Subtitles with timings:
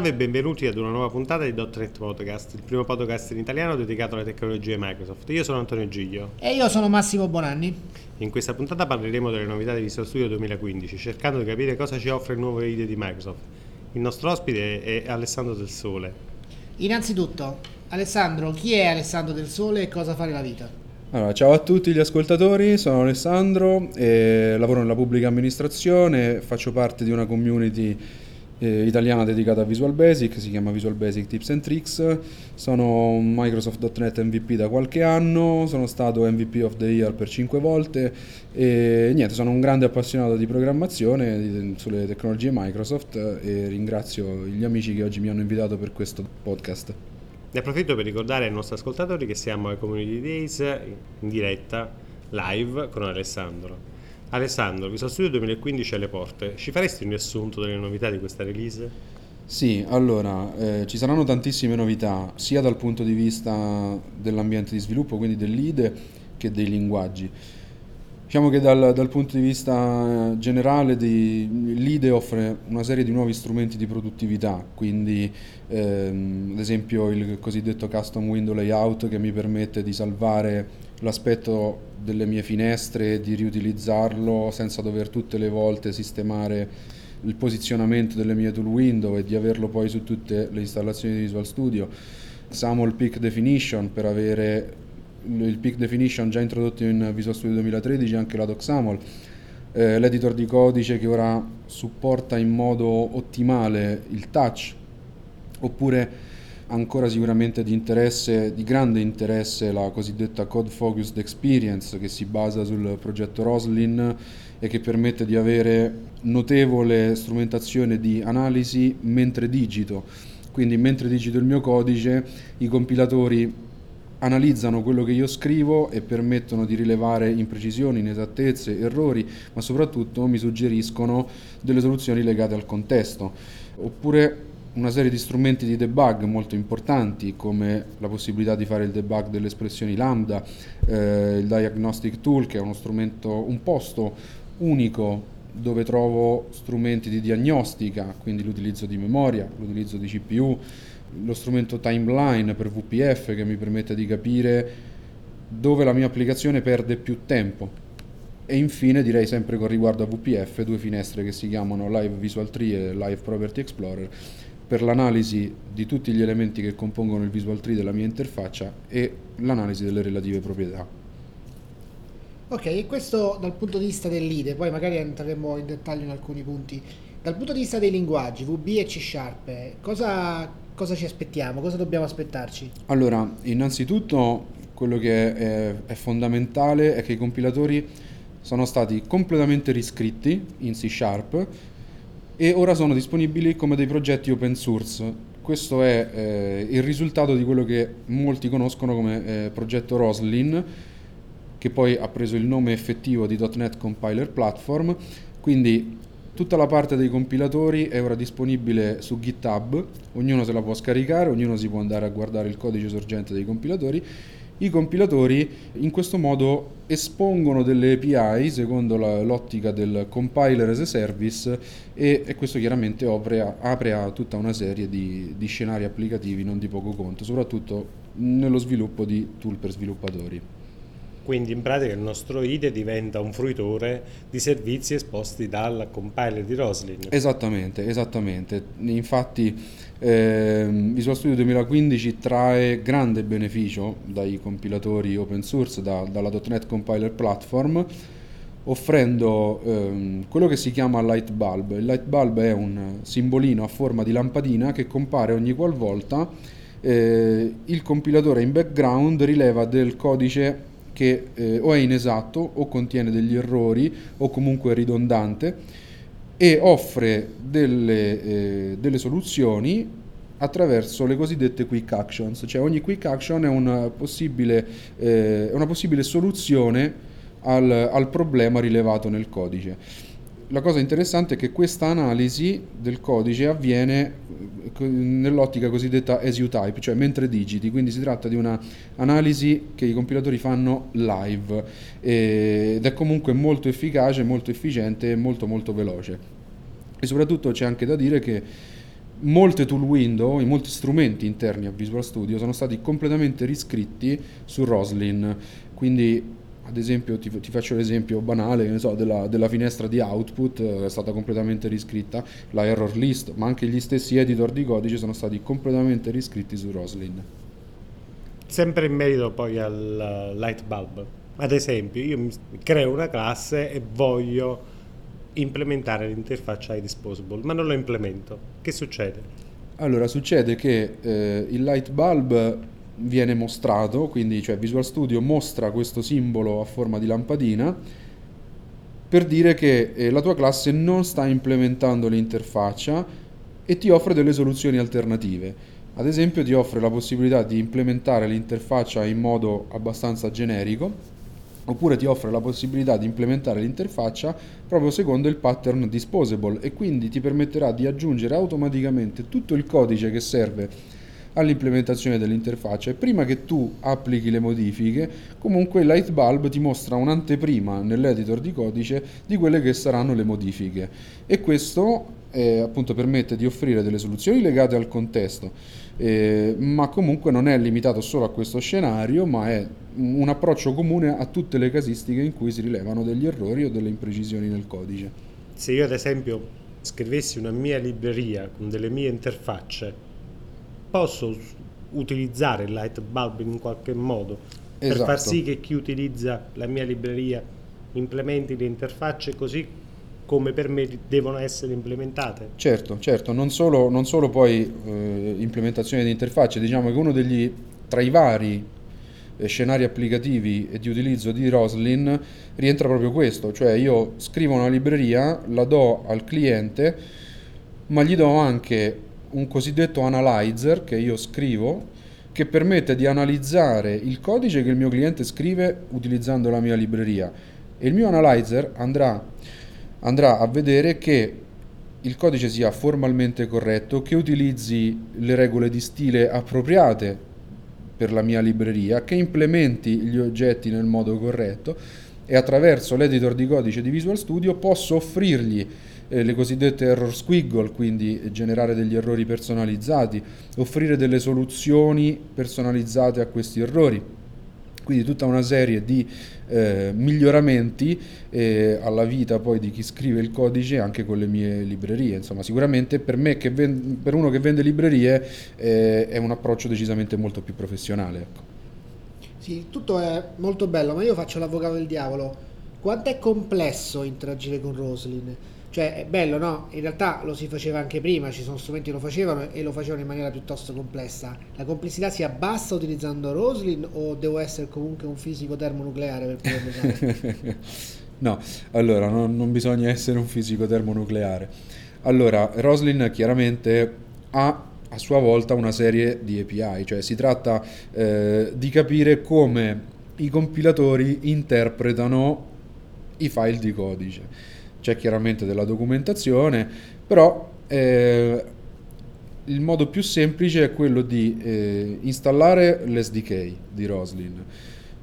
[0.00, 3.76] Salve e benvenuti ad una nuova puntata di .NET Podcast, il primo podcast in italiano
[3.76, 5.28] dedicato alle tecnologie Microsoft.
[5.28, 6.30] Io sono Antonio Giglio.
[6.38, 7.76] E io sono Massimo Bonanni.
[8.16, 12.08] In questa puntata parleremo delle novità di Visual Studio 2015, cercando di capire cosa ci
[12.08, 13.40] offre il nuovo IDE di Microsoft.
[13.92, 16.14] Il nostro ospite è Alessandro Del Sole.
[16.76, 20.66] Innanzitutto, Alessandro, chi è Alessandro Del Sole e cosa fa nella vita?
[21.10, 27.10] Allora, ciao a tutti gli ascoltatori, sono Alessandro, lavoro nella pubblica amministrazione, faccio parte di
[27.10, 27.98] una community
[28.60, 32.18] eh, italiana dedicata a Visual Basic, si chiama Visual Basic Tips and Tricks.
[32.54, 37.58] Sono un Microsoft.NET MVP da qualche anno, sono stato MVP of the Year per 5
[37.58, 38.12] volte
[38.52, 44.94] e niente, sono un grande appassionato di programmazione sulle tecnologie Microsoft e ringrazio gli amici
[44.94, 46.94] che oggi mi hanno invitato per questo podcast.
[47.52, 50.58] Ne approfitto per ricordare ai nostri ascoltatori che siamo ai Community Days
[51.20, 51.90] in diretta
[52.28, 53.99] live con Alessandro.
[54.30, 58.88] Alessandro, Visual Studio 2015 alle porte, ci faresti un riassunto delle novità di questa release?
[59.44, 65.16] Sì, allora, eh, ci saranno tantissime novità, sia dal punto di vista dell'ambiente di sviluppo,
[65.16, 65.92] quindi dell'IDE,
[66.36, 67.28] che dei linguaggi.
[68.24, 73.32] Diciamo che dal, dal punto di vista generale di, l'IDE offre una serie di nuovi
[73.32, 75.28] strumenti di produttività, quindi
[75.66, 82.26] ehm, ad esempio il cosiddetto custom window layout che mi permette di salvare l'aspetto delle
[82.26, 88.66] mie finestre, di riutilizzarlo senza dover tutte le volte sistemare il posizionamento delle mie tool
[88.66, 91.88] window e di averlo poi su tutte le installazioni di Visual Studio.
[92.48, 94.74] XAML Peak Definition per avere
[95.24, 98.98] il Peak Definition già introdotto in Visual Studio 2013 anche la DocXAML,
[99.72, 104.74] eh, l'editor di codice che ora supporta in modo ottimale il touch,
[105.60, 106.10] oppure
[106.70, 112.64] ancora sicuramente di interesse, di grande interesse la cosiddetta Code Focused Experience che si basa
[112.64, 114.16] sul progetto Roslin
[114.58, 115.92] e che permette di avere
[116.22, 120.04] notevole strumentazione di analisi mentre digito.
[120.52, 122.24] Quindi mentre digito il mio codice
[122.58, 123.68] i compilatori
[124.18, 130.38] analizzano quello che io scrivo e permettono di rilevare imprecisioni, inesattezze, errori, ma soprattutto mi
[130.38, 131.26] suggeriscono
[131.60, 133.32] delle soluzioni legate al contesto.
[133.76, 138.90] Oppure una serie di strumenti di debug molto importanti come la possibilità di fare il
[138.90, 140.44] debug delle espressioni lambda,
[140.86, 144.14] eh, il diagnostic tool che è uno strumento, un posto
[144.58, 150.56] unico dove trovo strumenti di diagnostica, quindi l'utilizzo di memoria, l'utilizzo di CPU,
[151.24, 154.88] lo strumento timeline per VPF che mi permette di capire
[155.48, 157.88] dove la mia applicazione perde più tempo.
[158.46, 162.50] E infine direi sempre con riguardo a VPF due finestre che si chiamano Live Visual
[162.50, 164.08] Tree e Live Property Explorer
[164.70, 169.16] per l'analisi di tutti gli elementi che compongono il visual tree della mia interfaccia e
[169.38, 170.86] l'analisi delle relative proprietà.
[172.46, 176.80] Ok, questo dal punto di vista dell'IDE, poi magari entreremo in dettaglio in alcuni punti.
[177.20, 181.60] Dal punto di vista dei linguaggi, VB e C Sharp, cosa, cosa ci aspettiamo?
[181.60, 182.70] Cosa dobbiamo aspettarci?
[182.86, 187.88] Allora, innanzitutto quello che è, è fondamentale è che i compilatori
[188.40, 191.48] sono stati completamente riscritti in C Sharp
[192.42, 195.12] e ora sono disponibili come dei progetti open source.
[195.42, 200.64] Questo è eh, il risultato di quello che molti conoscono come eh, progetto Roslin,
[201.58, 204.96] che poi ha preso il nome effettivo di .NET Compiler Platform.
[205.38, 205.98] Quindi
[206.32, 209.84] tutta la parte dei compilatori è ora disponibile su GitHub,
[210.14, 213.44] ognuno se la può scaricare, ognuno si può andare a guardare il codice sorgente dei
[213.44, 214.02] compilatori
[214.62, 220.84] i compilatori in questo modo espongono delle API secondo la, l'ottica del compiler as a
[220.84, 221.58] service
[221.94, 226.44] e, e questo chiaramente apre a, apre a, tutta una serie di, di scenari applicativi
[226.44, 230.40] non di poco conto, soprattutto nello sviluppo di tool per sviluppatori.
[231.30, 236.56] Quindi in pratica il nostro IDE diventa un fruitore di servizi esposti dal compiler di
[236.56, 236.98] Roslin.
[237.08, 238.60] Esattamente, esattamente.
[238.78, 239.56] Infatti
[240.00, 247.12] eh, Visual Studio 2015 trae grande beneficio dai compilatori open source, da, dalla .NET Compiler
[247.12, 247.86] Platform,
[248.64, 251.70] offrendo ehm, quello che si chiama light bulb.
[251.78, 257.54] Il light bulb è un simbolino a forma di lampadina che compare ogni qualvolta eh,
[257.66, 260.68] il compilatore in background rileva del codice
[261.00, 265.56] che eh, o è inesatto o contiene degli errori o comunque è ridondante
[266.36, 269.88] e offre delle, eh, delle soluzioni
[270.36, 274.66] attraverso le cosiddette quick actions, cioè ogni quick action è una possibile,
[274.98, 276.92] eh, una possibile soluzione
[277.44, 280.09] al, al problema rilevato nel codice
[280.52, 284.12] la cosa interessante è che questa analisi del codice avviene
[284.78, 289.84] eh, nell'ottica cosiddetta as you type, cioè mentre digiti, quindi si tratta di un'analisi che
[289.84, 291.64] i compilatori fanno live
[292.00, 296.18] ed è comunque molto efficace, molto efficiente e molto molto veloce.
[296.98, 298.42] E soprattutto c'è anche da dire che
[299.20, 305.36] molte tool window, molti strumenti interni a Visual Studio sono stati completamente riscritti su Roslyn.
[305.74, 306.38] Quindi
[306.70, 310.88] ad esempio ti, ti, faccio l'esempio banale so, della, della, finestra di output eh, è
[310.88, 315.42] stata completamente riscritta la error list ma anche gli stessi editor di codice sono stati
[315.42, 317.22] completamente riscritti su Roslyn.
[318.46, 321.04] Sempre in merito poi al light bulb.
[321.36, 322.28] Ad esempio io
[322.62, 324.78] creo una classe e voglio
[325.34, 328.38] implementare l'interfaccia iDisposable ma non lo implemento.
[328.62, 329.48] Che succede?
[329.80, 332.58] allora succede che eh, il light bulb
[333.02, 337.76] viene mostrato, quindi cioè Visual Studio mostra questo simbolo a forma di lampadina
[339.08, 343.04] per dire che eh, la tua classe non sta implementando l'interfaccia
[343.66, 345.78] e ti offre delle soluzioni alternative.
[345.94, 351.18] Ad esempio ti offre la possibilità di implementare l'interfaccia in modo abbastanza generico
[351.64, 354.34] oppure ti offre la possibilità di implementare l'interfaccia
[354.66, 360.10] proprio secondo il pattern disposable e quindi ti permetterà di aggiungere automaticamente tutto il codice
[360.10, 360.68] che serve
[361.34, 368.40] all'implementazione dell'interfaccia e prima che tu applichi le modifiche comunque Lightbulb ti mostra un'anteprima nell'editor
[368.40, 370.88] di codice di quelle che saranno le modifiche.
[371.26, 375.50] E questo eh, appunto permette di offrire delle soluzioni legate al contesto
[375.96, 379.66] eh, ma comunque non è limitato solo a questo scenario ma è
[379.96, 383.88] un approccio comune a tutte le casistiche in cui si rilevano degli errori o delle
[383.88, 385.10] imprecisioni nel codice.
[385.54, 390.08] Se io ad esempio scrivessi una mia libreria con delle mie interfacce
[390.90, 391.36] posso
[391.92, 394.38] utilizzare il light bulb in qualche modo
[394.78, 394.78] esatto.
[394.78, 395.30] per far esatto.
[395.30, 397.42] sì che chi utilizza la mia libreria
[397.92, 399.66] implementi le interfacce così
[400.26, 402.50] come per me devono essere implementate.
[402.54, 407.52] Certo, certo, non solo, non solo poi eh, implementazione di interfacce, diciamo che uno degli
[407.88, 408.64] tra i vari
[409.36, 412.20] eh, scenari applicativi e di utilizzo di Roslyn
[412.54, 416.96] rientra proprio questo, cioè io scrivo una libreria, la do al cliente,
[417.88, 418.96] ma gli do anche
[419.30, 421.98] un cosiddetto analyzer che io scrivo
[422.32, 427.32] che permette di analizzare il codice che il mio cliente scrive utilizzando la mia libreria.
[427.78, 429.22] E il mio analyzer andrà,
[430.00, 431.34] andrà a vedere che
[432.02, 437.18] il codice sia formalmente corretto, che utilizzi le regole di stile appropriate
[437.96, 441.76] per la mia libreria, che implementi gli oggetti nel modo corretto
[442.24, 445.66] e attraverso l'editor di codice di Visual Studio posso offrirgli
[446.10, 450.22] eh, le cosiddette error squiggle, quindi generare degli errori personalizzati,
[450.56, 454.18] offrire delle soluzioni personalizzate a questi errori.
[454.82, 456.04] Quindi tutta una serie di
[456.48, 457.96] eh, miglioramenti
[458.28, 462.16] eh, alla vita poi di chi scrive il codice anche con le mie librerie.
[462.16, 465.24] Insomma, sicuramente per me, che ven- per uno che vende librerie,
[465.54, 468.18] eh, è un approccio decisamente molto più professionale.
[468.18, 468.40] Ecco.
[469.38, 472.48] Sì, tutto è molto bello, ma io faccio l'avvocato del diavolo.
[472.80, 475.36] Quanto è complesso interagire con Roslyn?
[475.70, 476.66] Cioè è bello, no?
[476.70, 479.70] In realtà lo si faceva anche prima, ci sono strumenti che lo facevano e lo
[479.70, 481.38] facevano in maniera piuttosto complessa.
[481.54, 486.68] La complessità si abbassa utilizzando Roslyn o devo essere comunque un fisico termonucleare per poterlo
[486.90, 487.56] usare?
[488.18, 488.38] no,
[488.72, 491.48] allora non, non bisogna essere un fisico termonucleare.
[492.02, 493.94] Allora, Roslyn chiaramente
[494.30, 499.82] ha a sua volta una serie di API, cioè si tratta eh, di capire come
[500.16, 502.48] i compilatori interpretano
[503.18, 506.68] i file di codice c'è chiaramente della documentazione,
[507.06, 508.44] però eh,
[509.44, 514.44] il modo più semplice è quello di eh, installare l'SDK di Roslyn.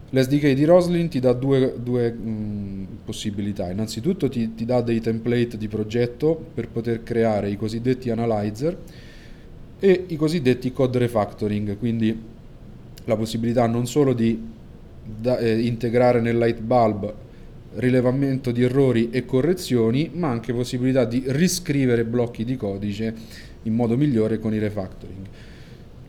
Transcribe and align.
L'SDK 0.10 0.53
di 0.53 0.63
Roslyn 0.63 1.10
ti 1.10 1.19
dà 1.19 1.34
due, 1.34 1.75
due 1.81 2.12
mh, 2.12 3.00
possibilità. 3.03 3.69
Innanzitutto 3.69 4.29
ti, 4.29 4.53
ti, 4.53 4.63
dà 4.63 4.81
dei 4.81 5.01
template 5.01 5.57
di 5.57 5.67
progetto 5.67 6.46
per 6.53 6.69
poter 6.69 7.03
creare 7.03 7.50
i 7.50 7.57
cosiddetti 7.57 8.10
analyzer 8.10 8.77
e 9.79 10.05
i 10.07 10.15
cosiddetti 10.15 10.72
code 10.72 10.98
refactoring, 10.98 11.77
quindi 11.77 12.17
la 13.03 13.15
possibilità 13.15 13.67
non 13.67 13.86
solo 13.86 14.13
di 14.13 14.39
da, 15.03 15.38
eh, 15.38 15.60
integrare 15.60 16.22
nel 16.22 16.38
Lightbulb 16.38 17.13
rilevamento 17.77 18.51
di 18.51 18.63
errori 18.63 19.10
e 19.10 19.25
correzioni, 19.25 20.12
ma 20.13 20.29
anche 20.29 20.53
possibilità 20.53 21.05
di 21.05 21.24
riscrivere 21.27 22.05
blocchi 22.05 22.43
di 22.43 22.55
codice 22.55 23.13
in 23.63 23.74
modo 23.74 23.98
migliore 23.98 24.39
con 24.39 24.53
i 24.53 24.60
refactoring. 24.60 25.25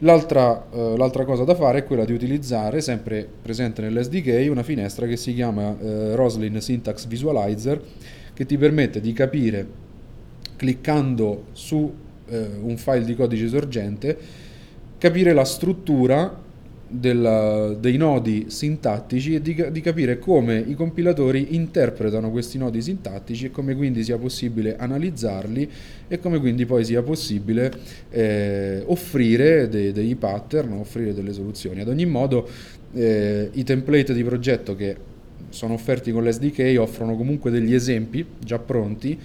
L'altra, 0.00 0.66
eh, 0.70 0.96
l'altra, 0.96 1.24
cosa 1.24 1.42
da 1.42 1.54
fare 1.54 1.78
è 1.80 1.84
quella 1.84 2.04
di 2.04 2.12
utilizzare, 2.12 2.80
sempre 2.80 3.28
presente 3.42 3.82
nell'SDK, 3.82 4.48
una 4.48 4.62
finestra 4.62 5.06
che 5.06 5.16
si 5.16 5.34
chiama 5.34 5.76
eh, 5.78 6.14
Roslyn 6.14 6.60
Syntax 6.60 7.06
Visualizer, 7.06 7.82
che 8.32 8.46
ti 8.46 8.56
permette 8.56 9.00
di 9.00 9.12
capire, 9.12 9.66
cliccando 10.54 11.46
su 11.52 11.92
eh, 12.26 12.46
un 12.60 12.76
file 12.76 13.04
di 13.04 13.16
codice 13.16 13.48
sorgente, 13.48 14.16
capire 14.98 15.32
la 15.32 15.44
struttura 15.44 16.46
della, 16.88 17.74
dei 17.78 17.98
nodi 17.98 18.46
sintattici 18.48 19.34
e 19.34 19.42
di, 19.42 19.70
di, 19.70 19.80
capire 19.80 20.18
come 20.18 20.58
i 20.58 20.74
compilatori 20.74 21.54
interpretano 21.54 22.30
questi 22.30 22.56
nodi 22.56 22.80
sintattici 22.80 23.46
e 23.46 23.50
come 23.50 23.76
quindi 23.76 24.02
sia 24.02 24.16
possibile 24.16 24.76
analizzarli 24.76 25.70
e 26.08 26.18
come 26.18 26.38
quindi 26.40 26.64
poi 26.64 26.84
sia 26.84 27.02
possibile 27.02 27.70
eh, 28.10 28.82
offrire 28.86 29.68
dei, 29.68 29.92
dei, 29.92 30.14
pattern, 30.14 30.72
offrire 30.72 31.12
delle 31.12 31.34
soluzioni. 31.34 31.80
Ad 31.80 31.88
ogni 31.88 32.06
modo 32.06 32.48
eh, 32.94 33.50
i 33.52 33.64
template 33.64 34.14
di 34.14 34.24
progetto 34.24 34.74
che 34.74 34.96
sono 35.50 35.74
offerti 35.74 36.10
con 36.10 36.24
l'SDK 36.24 36.78
offrono 36.78 37.16
comunque 37.16 37.50
degli 37.50 37.74
esempi 37.74 38.24
già 38.38 38.58
pronti 38.58 39.18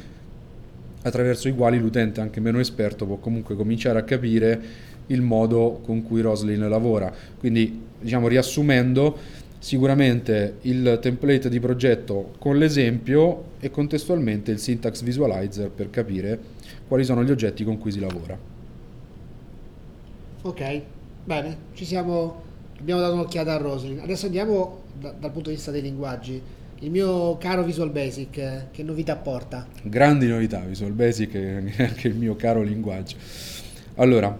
attraverso 1.04 1.48
i 1.48 1.54
quali 1.54 1.78
l'utente 1.78 2.22
anche 2.22 2.40
meno 2.40 2.60
esperto 2.60 3.06
può 3.06 3.18
comunque 3.18 3.56
cominciare 3.56 4.00
a 4.00 4.04
capire 4.04 4.62
il 5.08 5.22
modo 5.22 5.82
con 5.84 6.04
cui 6.04 6.22
Roslyn 6.22 6.68
lavora. 6.68 7.14
Quindi, 7.40 7.82
diciamo, 8.00 8.28
riassumendo, 8.28 9.18
sicuramente 9.64 10.58
il 10.62 11.00
template 11.02 11.48
di 11.48 11.60
progetto 11.60 12.34
con 12.38 12.58
l'esempio 12.58 13.52
e 13.62 13.72
contestualmente 13.72 14.52
il 14.52 14.60
syntax 14.60 15.02
visualizer 15.04 15.70
per 15.70 15.90
capire 15.90 16.38
quali 16.86 17.06
sono 17.06 17.24
gli 17.24 17.32
oggetti 17.32 17.64
con 17.64 17.78
cui 17.78 17.92
si 17.92 18.02
lavora. 18.02 18.38
Ok, 20.42 20.82
bene, 21.24 21.58
ci 21.74 21.86
siamo, 21.86 22.42
abbiamo 22.78 23.00
dato 23.00 23.14
un'occhiata 23.14 23.54
a 23.54 23.58
Roslyn. 23.58 24.00
Adesso 24.00 24.26
andiamo 24.26 24.82
da- 25.00 25.16
dal 25.18 25.32
punto 25.32 25.48
di 25.50 25.56
vista 25.56 25.72
dei 25.72 25.82
linguaggi. 25.82 26.42
Il 26.80 26.92
mio 26.92 27.38
caro 27.38 27.64
Visual 27.64 27.90
Basic, 27.90 28.38
eh, 28.38 28.66
che 28.70 28.84
novità 28.84 29.16
porta? 29.16 29.66
Grandi 29.82 30.28
novità, 30.28 30.60
Visual 30.60 30.92
Basic 30.92 31.36
e 31.36 31.72
anche 31.80 32.10
il 32.10 32.16
mio 32.16 32.36
caro 32.36 32.62
linguaggio. 32.62 33.16
Allora, 33.96 34.38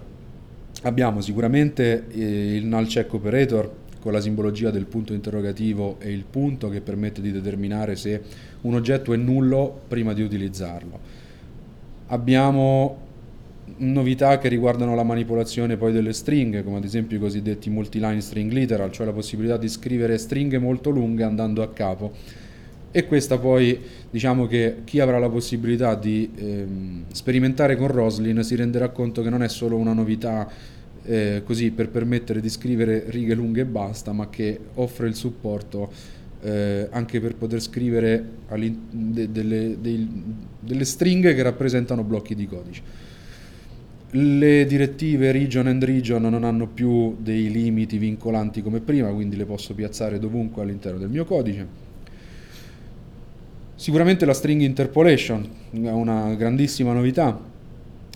abbiamo 0.84 1.20
sicuramente 1.20 2.06
eh, 2.10 2.56
il 2.56 2.64
null 2.66 2.86
check 2.86 3.12
operator 3.12 3.82
con 4.00 4.12
la 4.12 4.20
simbologia 4.20 4.70
del 4.70 4.84
punto 4.84 5.14
interrogativo 5.14 5.96
e 5.98 6.12
il 6.12 6.24
punto 6.28 6.68
che 6.68 6.80
permette 6.80 7.22
di 7.22 7.32
determinare 7.32 7.96
se 7.96 8.20
un 8.62 8.74
oggetto 8.74 9.12
è 9.12 9.16
nullo 9.16 9.80
prima 9.88 10.12
di 10.12 10.22
utilizzarlo. 10.22 11.22
Abbiamo 12.08 13.00
novità 13.78 14.36
che 14.36 14.48
riguardano 14.48 14.94
la 14.94 15.04
manipolazione 15.04 15.78
poi 15.78 15.92
delle 15.92 16.12
stringhe, 16.12 16.62
come 16.62 16.76
ad 16.76 16.84
esempio 16.84 17.16
i 17.16 17.20
cosiddetti 17.20 17.70
multiline 17.70 18.20
string 18.20 18.52
literal, 18.52 18.92
cioè 18.92 19.06
la 19.06 19.12
possibilità 19.12 19.56
di 19.56 19.68
scrivere 19.68 20.18
stringhe 20.18 20.58
molto 20.58 20.90
lunghe 20.90 21.24
andando 21.24 21.62
a 21.62 21.68
capo. 21.68 22.12
E 22.96 23.06
questa 23.06 23.38
poi, 23.38 23.76
diciamo 24.08 24.46
che 24.46 24.76
chi 24.84 25.00
avrà 25.00 25.18
la 25.18 25.28
possibilità 25.28 25.96
di 25.96 26.30
ehm, 26.32 27.06
sperimentare 27.10 27.74
con 27.74 27.88
Roslyn 27.88 28.44
si 28.44 28.54
renderà 28.54 28.90
conto 28.90 29.20
che 29.20 29.30
non 29.30 29.42
è 29.42 29.48
solo 29.48 29.76
una 29.76 29.92
novità 29.92 30.48
eh, 31.02 31.42
così 31.44 31.72
per 31.72 31.88
permettere 31.88 32.40
di 32.40 32.48
scrivere 32.48 33.06
righe 33.08 33.34
lunghe 33.34 33.62
e 33.62 33.64
basta, 33.64 34.12
ma 34.12 34.30
che 34.30 34.56
offre 34.74 35.08
il 35.08 35.16
supporto 35.16 35.90
eh, 36.42 36.86
anche 36.92 37.18
per 37.18 37.34
poter 37.34 37.60
scrivere 37.60 38.24
de- 38.92 39.32
delle, 39.32 39.76
dei, 39.80 40.08
delle 40.60 40.84
stringhe 40.84 41.34
che 41.34 41.42
rappresentano 41.42 42.04
blocchi 42.04 42.36
di 42.36 42.46
codice. 42.46 42.82
Le 44.10 44.64
direttive 44.66 45.32
region 45.32 45.66
and 45.66 45.82
region 45.82 46.22
non 46.22 46.44
hanno 46.44 46.68
più 46.68 47.16
dei 47.18 47.50
limiti 47.50 47.98
vincolanti 47.98 48.62
come 48.62 48.78
prima, 48.78 49.08
quindi 49.08 49.34
le 49.34 49.46
posso 49.46 49.74
piazzare 49.74 50.20
dovunque 50.20 50.62
all'interno 50.62 51.00
del 51.00 51.08
mio 51.08 51.24
codice. 51.24 51.83
Sicuramente 53.84 54.24
la 54.24 54.32
string 54.32 54.62
interpolation 54.62 55.46
è 55.70 55.90
una 55.90 56.32
grandissima 56.36 56.94
novità 56.94 57.38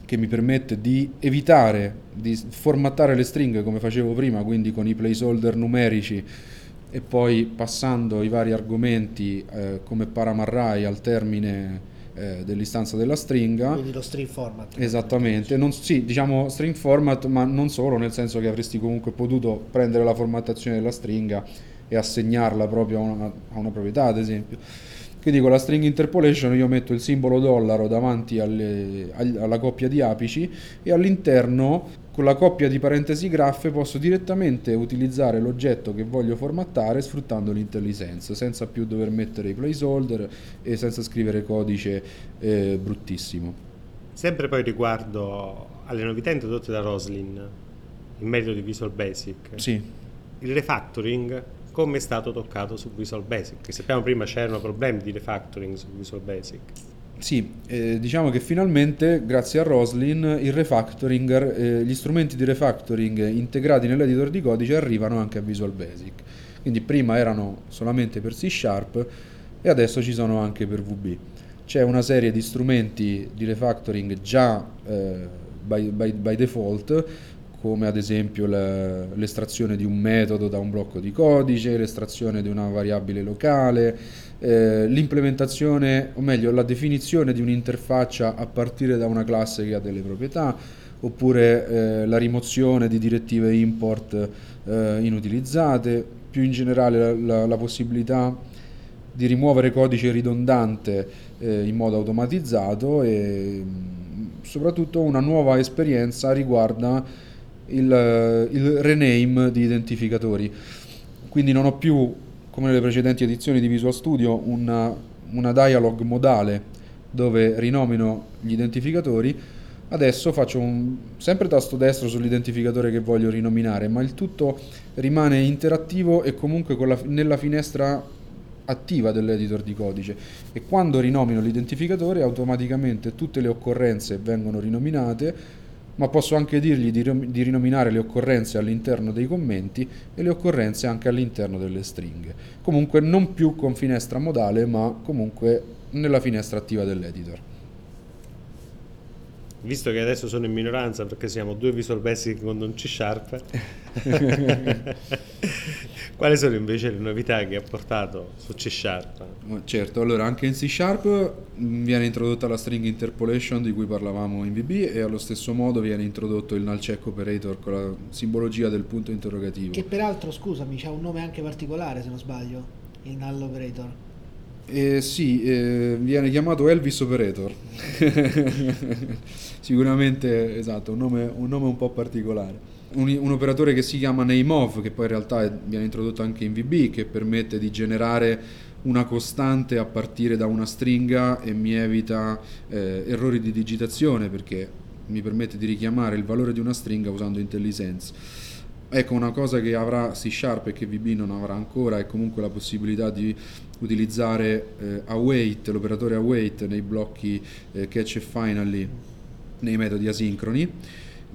che 0.06 0.16
mi 0.16 0.26
permette 0.26 0.80
di 0.80 1.10
evitare 1.18 1.94
di 2.14 2.34
formattare 2.48 3.14
le 3.14 3.22
stringhe 3.22 3.62
come 3.62 3.78
facevo 3.78 4.14
prima, 4.14 4.42
quindi 4.44 4.72
con 4.72 4.88
i 4.88 4.94
placeholder 4.94 5.56
numerici 5.56 6.24
e 6.88 7.00
poi 7.02 7.44
passando 7.54 8.22
i 8.22 8.30
vari 8.30 8.52
argomenti 8.52 9.44
eh, 9.46 9.80
come 9.84 10.06
paramarrai 10.06 10.86
al 10.86 11.02
termine 11.02 11.80
eh, 12.14 12.44
dell'istanza 12.46 12.96
della 12.96 13.14
stringa. 13.14 13.72
Quindi 13.72 13.92
lo 13.92 14.00
string 14.00 14.26
format. 14.26 14.74
Esattamente, 14.78 15.58
non, 15.58 15.70
sì, 15.72 16.02
diciamo 16.06 16.48
string 16.48 16.76
format, 16.76 17.26
ma 17.26 17.44
non 17.44 17.68
solo, 17.68 17.98
nel 17.98 18.12
senso 18.12 18.40
che 18.40 18.48
avresti 18.48 18.78
comunque 18.78 19.12
potuto 19.12 19.66
prendere 19.70 20.02
la 20.02 20.14
formattazione 20.14 20.78
della 20.78 20.92
stringa 20.92 21.44
e 21.88 21.94
assegnarla 21.94 22.66
proprio 22.68 23.00
a 23.00 23.02
una, 23.02 23.26
a 23.26 23.58
una 23.58 23.68
proprietà, 23.68 24.04
ad 24.04 24.16
esempio. 24.16 24.96
Quindi 25.20 25.40
con 25.40 25.50
la 25.50 25.58
string 25.58 25.84
interpolation 25.84 26.54
io 26.54 26.68
metto 26.68 26.92
il 26.92 27.00
simbolo 27.00 27.40
dollaro 27.40 27.88
davanti 27.88 28.38
alle, 28.38 29.10
alla 29.14 29.58
coppia 29.58 29.88
di 29.88 30.00
apici 30.00 30.50
e 30.82 30.92
all'interno 30.92 32.06
con 32.18 32.24
la 32.24 32.34
coppia 32.34 32.68
di 32.68 32.80
parentesi 32.80 33.28
graffe 33.28 33.70
posso 33.70 33.96
direttamente 33.96 34.74
utilizzare 34.74 35.38
l'oggetto 35.38 35.94
che 35.94 36.02
voglio 36.02 36.34
formattare 36.34 37.00
sfruttando 37.00 37.52
l'IntelliSense 37.52 38.34
senza 38.34 38.66
più 38.66 38.86
dover 38.86 39.10
mettere 39.10 39.50
i 39.50 39.54
placeholder 39.54 40.28
e 40.62 40.76
senza 40.76 41.02
scrivere 41.02 41.44
codice 41.44 42.02
eh, 42.40 42.76
bruttissimo. 42.82 43.54
Sempre 44.12 44.48
poi 44.48 44.64
riguardo 44.64 45.82
alle 45.84 46.02
novità 46.02 46.32
introdotte 46.32 46.72
da 46.72 46.80
Roslyn 46.80 47.48
in 48.18 48.28
merito 48.28 48.52
di 48.52 48.62
Visual 48.62 48.90
Basic. 48.90 49.50
Sì. 49.54 49.80
Il 50.40 50.52
refactoring 50.54 51.44
come 51.78 51.98
è 51.98 52.00
stato 52.00 52.32
toccato 52.32 52.76
su 52.76 52.90
Visual 52.92 53.22
Basic. 53.22 53.60
Che 53.60 53.70
sappiamo 53.70 54.02
prima 54.02 54.24
c'erano 54.24 54.58
problemi 54.58 55.00
di 55.00 55.12
refactoring 55.12 55.76
su 55.76 55.86
Visual 55.96 56.20
Basic. 56.20 56.58
Sì, 57.18 57.52
eh, 57.68 58.00
diciamo 58.00 58.30
che 58.30 58.40
finalmente 58.40 59.22
grazie 59.24 59.60
a 59.60 59.62
Roslyn 59.62 60.38
il 60.40 60.52
refactoring, 60.52 61.56
eh, 61.56 61.84
gli 61.84 61.94
strumenti 61.94 62.34
di 62.34 62.42
refactoring 62.44 63.28
integrati 63.28 63.86
nell'editor 63.86 64.28
di 64.28 64.40
codice 64.40 64.74
arrivano 64.74 65.20
anche 65.20 65.38
a 65.38 65.40
Visual 65.40 65.70
Basic. 65.70 66.14
Quindi 66.62 66.80
prima 66.80 67.16
erano 67.16 67.62
solamente 67.68 68.20
per 68.20 68.34
C 68.34 68.50
Sharp 68.50 69.06
e 69.62 69.68
adesso 69.68 70.02
ci 70.02 70.12
sono 70.12 70.40
anche 70.40 70.66
per 70.66 70.82
VB. 70.82 71.16
C'è 71.64 71.82
una 71.82 72.02
serie 72.02 72.32
di 72.32 72.42
strumenti 72.42 73.30
di 73.32 73.44
refactoring 73.44 74.20
già 74.20 74.68
eh, 74.84 75.28
by, 75.62 75.90
by, 75.90 76.12
by 76.12 76.34
default 76.34 77.04
come 77.60 77.88
ad 77.88 77.96
esempio 77.96 78.46
l'estrazione 78.46 79.76
di 79.76 79.84
un 79.84 79.98
metodo 79.98 80.48
da 80.48 80.58
un 80.58 80.70
blocco 80.70 81.00
di 81.00 81.10
codice, 81.10 81.76
l'estrazione 81.76 82.40
di 82.40 82.48
una 82.48 82.68
variabile 82.68 83.22
locale, 83.22 83.96
eh, 84.38 84.86
l'implementazione, 84.86 86.10
o 86.14 86.20
meglio 86.20 86.52
la 86.52 86.62
definizione 86.62 87.32
di 87.32 87.40
un'interfaccia 87.40 88.36
a 88.36 88.46
partire 88.46 88.96
da 88.96 89.06
una 89.06 89.24
classe 89.24 89.66
che 89.66 89.74
ha 89.74 89.80
delle 89.80 90.00
proprietà, 90.00 90.56
oppure 91.00 91.66
eh, 91.66 92.06
la 92.06 92.16
rimozione 92.16 92.86
di 92.86 92.98
direttive 92.98 93.54
import 93.54 94.28
eh, 94.64 94.98
inutilizzate, 95.00 96.06
più 96.30 96.42
in 96.42 96.52
generale 96.52 96.98
la, 96.98 97.12
la, 97.12 97.46
la, 97.46 97.56
possibilità 97.56 98.36
di 99.12 99.26
rimuovere 99.26 99.72
codice 99.72 100.12
ridondante 100.12 101.08
eh, 101.38 101.66
in 101.66 101.74
modo 101.74 101.96
automatizzato 101.96 103.02
e 103.02 103.64
soprattutto 104.42 105.00
una 105.00 105.20
nuova 105.20 105.58
esperienza 105.58 106.32
riguarda 106.32 107.26
il, 107.68 107.92
eh, 107.92 108.48
il 108.50 108.82
rename 108.82 109.50
di 109.50 109.62
identificatori. 109.62 110.52
Quindi 111.28 111.52
non 111.52 111.64
ho 111.64 111.76
più, 111.76 112.14
come 112.50 112.68
nelle 112.68 112.80
precedenti 112.80 113.24
edizioni 113.24 113.60
di 113.60 113.68
Visual 113.68 113.92
Studio, 113.92 114.40
una, 114.48 114.94
una 115.30 115.52
dialog 115.52 116.00
modale 116.00 116.76
dove 117.10 117.58
rinomino 117.58 118.26
gli 118.40 118.52
identificatori. 118.52 119.36
Adesso 119.90 120.32
faccio 120.32 120.58
un, 120.58 120.96
sempre 121.16 121.48
tasto 121.48 121.76
destro 121.76 122.08
sull'identificatore 122.08 122.90
che 122.90 123.00
voglio 123.00 123.30
rinominare, 123.30 123.88
ma 123.88 124.02
il 124.02 124.12
tutto 124.12 124.58
rimane 124.94 125.40
interattivo 125.40 126.22
e 126.22 126.34
comunque 126.34 126.76
la, 126.86 126.98
nella 127.04 127.38
finestra 127.38 128.04
attiva 128.66 129.12
dell'editor 129.12 129.62
di 129.62 129.74
codice 129.74 130.16
e 130.52 130.62
quando 130.62 131.00
rinomino 131.00 131.40
l'identificatore 131.40 132.20
automaticamente 132.20 133.14
tutte 133.14 133.40
le 133.40 133.48
occorrenze 133.48 134.18
vengono 134.18 134.60
rinominate 134.60 135.34
ma 135.98 136.08
posso 136.08 136.36
anche 136.36 136.60
dirgli 136.60 136.90
di, 136.90 137.30
di 137.30 137.42
rinominare 137.42 137.90
le 137.90 137.98
occorrenze 137.98 138.58
all'interno 138.58 139.12
dei 139.12 139.26
commenti 139.26 139.86
e 140.14 140.22
le 140.22 140.28
occorrenze 140.30 140.86
anche 140.86 141.08
all'interno 141.08 141.58
delle 141.58 141.82
stringhe. 141.82 142.34
Comunque 142.62 143.00
non 143.00 143.34
più 143.34 143.56
con 143.56 143.74
finestra 143.74 144.18
modale, 144.18 144.64
ma 144.64 144.94
comunque 145.02 145.62
nella 145.90 146.20
finestra 146.20 146.58
attiva 146.58 146.84
dell'editor. 146.84 147.47
Visto 149.60 149.90
che 149.90 149.98
adesso 149.98 150.28
sono 150.28 150.46
in 150.46 150.52
minoranza 150.52 151.04
perché 151.04 151.26
siamo 151.26 151.54
due 151.54 151.72
Visual 151.72 151.98
Basic 151.98 152.42
con 152.42 152.60
un 152.60 152.74
C 152.74 152.86
Sharp, 152.86 153.42
quali 156.16 156.36
sono 156.36 156.54
invece 156.54 156.92
le 156.92 156.98
novità 156.98 157.44
che 157.44 157.56
ha 157.56 157.60
portato 157.60 158.34
su 158.36 158.54
C 158.54 158.70
Sharp? 158.70 159.64
Certo, 159.64 160.00
allora 160.00 160.24
anche 160.24 160.46
in 160.46 160.52
C 160.52 160.68
Sharp 160.68 161.32
viene 161.56 162.06
introdotta 162.06 162.46
la 162.46 162.56
string 162.56 162.84
interpolation 162.84 163.60
di 163.60 163.72
cui 163.72 163.86
parlavamo 163.86 164.44
in 164.44 164.52
VB 164.52 164.94
e 164.94 165.00
allo 165.00 165.18
stesso 165.18 165.52
modo 165.52 165.80
viene 165.80 166.04
introdotto 166.04 166.54
il 166.54 166.62
null 166.62 166.78
check 166.78 167.04
operator 167.06 167.58
con 167.58 167.72
la 167.72 167.92
simbologia 168.10 168.68
del 168.68 168.84
punto 168.84 169.10
interrogativo. 169.10 169.72
Che 169.72 169.82
peraltro, 169.82 170.30
scusami, 170.30 170.80
ha 170.84 170.90
un 170.90 171.00
nome 171.00 171.20
anche 171.20 171.42
particolare 171.42 172.00
se 172.00 172.08
non 172.08 172.18
sbaglio, 172.18 172.64
il 173.02 173.16
null 173.16 173.42
operator. 173.42 174.06
Eh, 174.70 175.00
sì, 175.00 175.42
eh, 175.44 175.96
viene 175.98 176.28
chiamato 176.28 176.68
Elvis 176.68 177.00
Operator. 177.00 177.50
Sicuramente, 179.60 180.58
esatto, 180.58 180.92
un 180.92 180.98
nome, 180.98 181.32
un 181.34 181.48
nome, 181.48 181.66
un 181.66 181.76
po' 181.76 181.88
particolare. 181.88 182.76
Un, 182.92 183.08
un, 183.18 183.32
operatore 183.32 183.72
che 183.72 183.80
si 183.80 183.96
chiama 183.96 184.24
nameOf, 184.24 184.82
che 184.82 184.90
poi 184.90 185.06
in 185.06 185.10
realtà 185.10 185.42
è, 185.42 185.50
viene 185.64 185.84
introdotto 185.84 186.22
anche 186.22 186.44
in 186.44 186.52
VB, 186.52 186.90
che 186.90 187.06
permette 187.06 187.58
di 187.58 187.70
generare 187.70 188.66
una 188.82 189.04
costante 189.04 189.78
a 189.78 189.86
partire 189.86 190.36
da 190.36 190.46
una 190.46 190.66
stringa 190.66 191.40
e 191.40 191.52
mi 191.52 191.72
evita 191.72 192.38
eh, 192.68 193.04
errori 193.06 193.40
di 193.40 193.50
digitazione 193.50 194.28
perché 194.28 194.70
mi 195.06 195.22
permette 195.22 195.56
di 195.56 195.66
richiamare 195.66 196.16
il 196.16 196.24
valore 196.24 196.52
di 196.52 196.60
una 196.60 196.74
stringa 196.74 197.10
usando 197.10 197.38
IntelliSense. 197.38 198.12
Ecco, 198.90 199.12
una 199.12 199.32
cosa 199.32 199.60
che 199.60 199.74
avrà 199.74 200.12
C 200.12 200.30
Sharp 200.32 200.68
e 200.68 200.72
che 200.72 200.86
VB 200.86 201.08
non 201.08 201.30
avrà 201.30 201.52
ancora 201.52 201.98
è 201.98 202.06
comunque 202.06 202.40
la 202.40 202.48
possibilità 202.48 203.10
di 203.10 203.36
utilizzare 203.80 204.66
eh, 204.78 205.02
await, 205.04 205.68
l'operatore 205.68 206.14
await 206.14 206.66
nei 206.66 206.80
blocchi 206.80 207.38
eh, 207.72 207.86
catch 207.86 208.16
e 208.16 208.20
finally 208.20 208.88
nei 209.58 209.76
metodi 209.76 210.08
asincroni. 210.08 210.72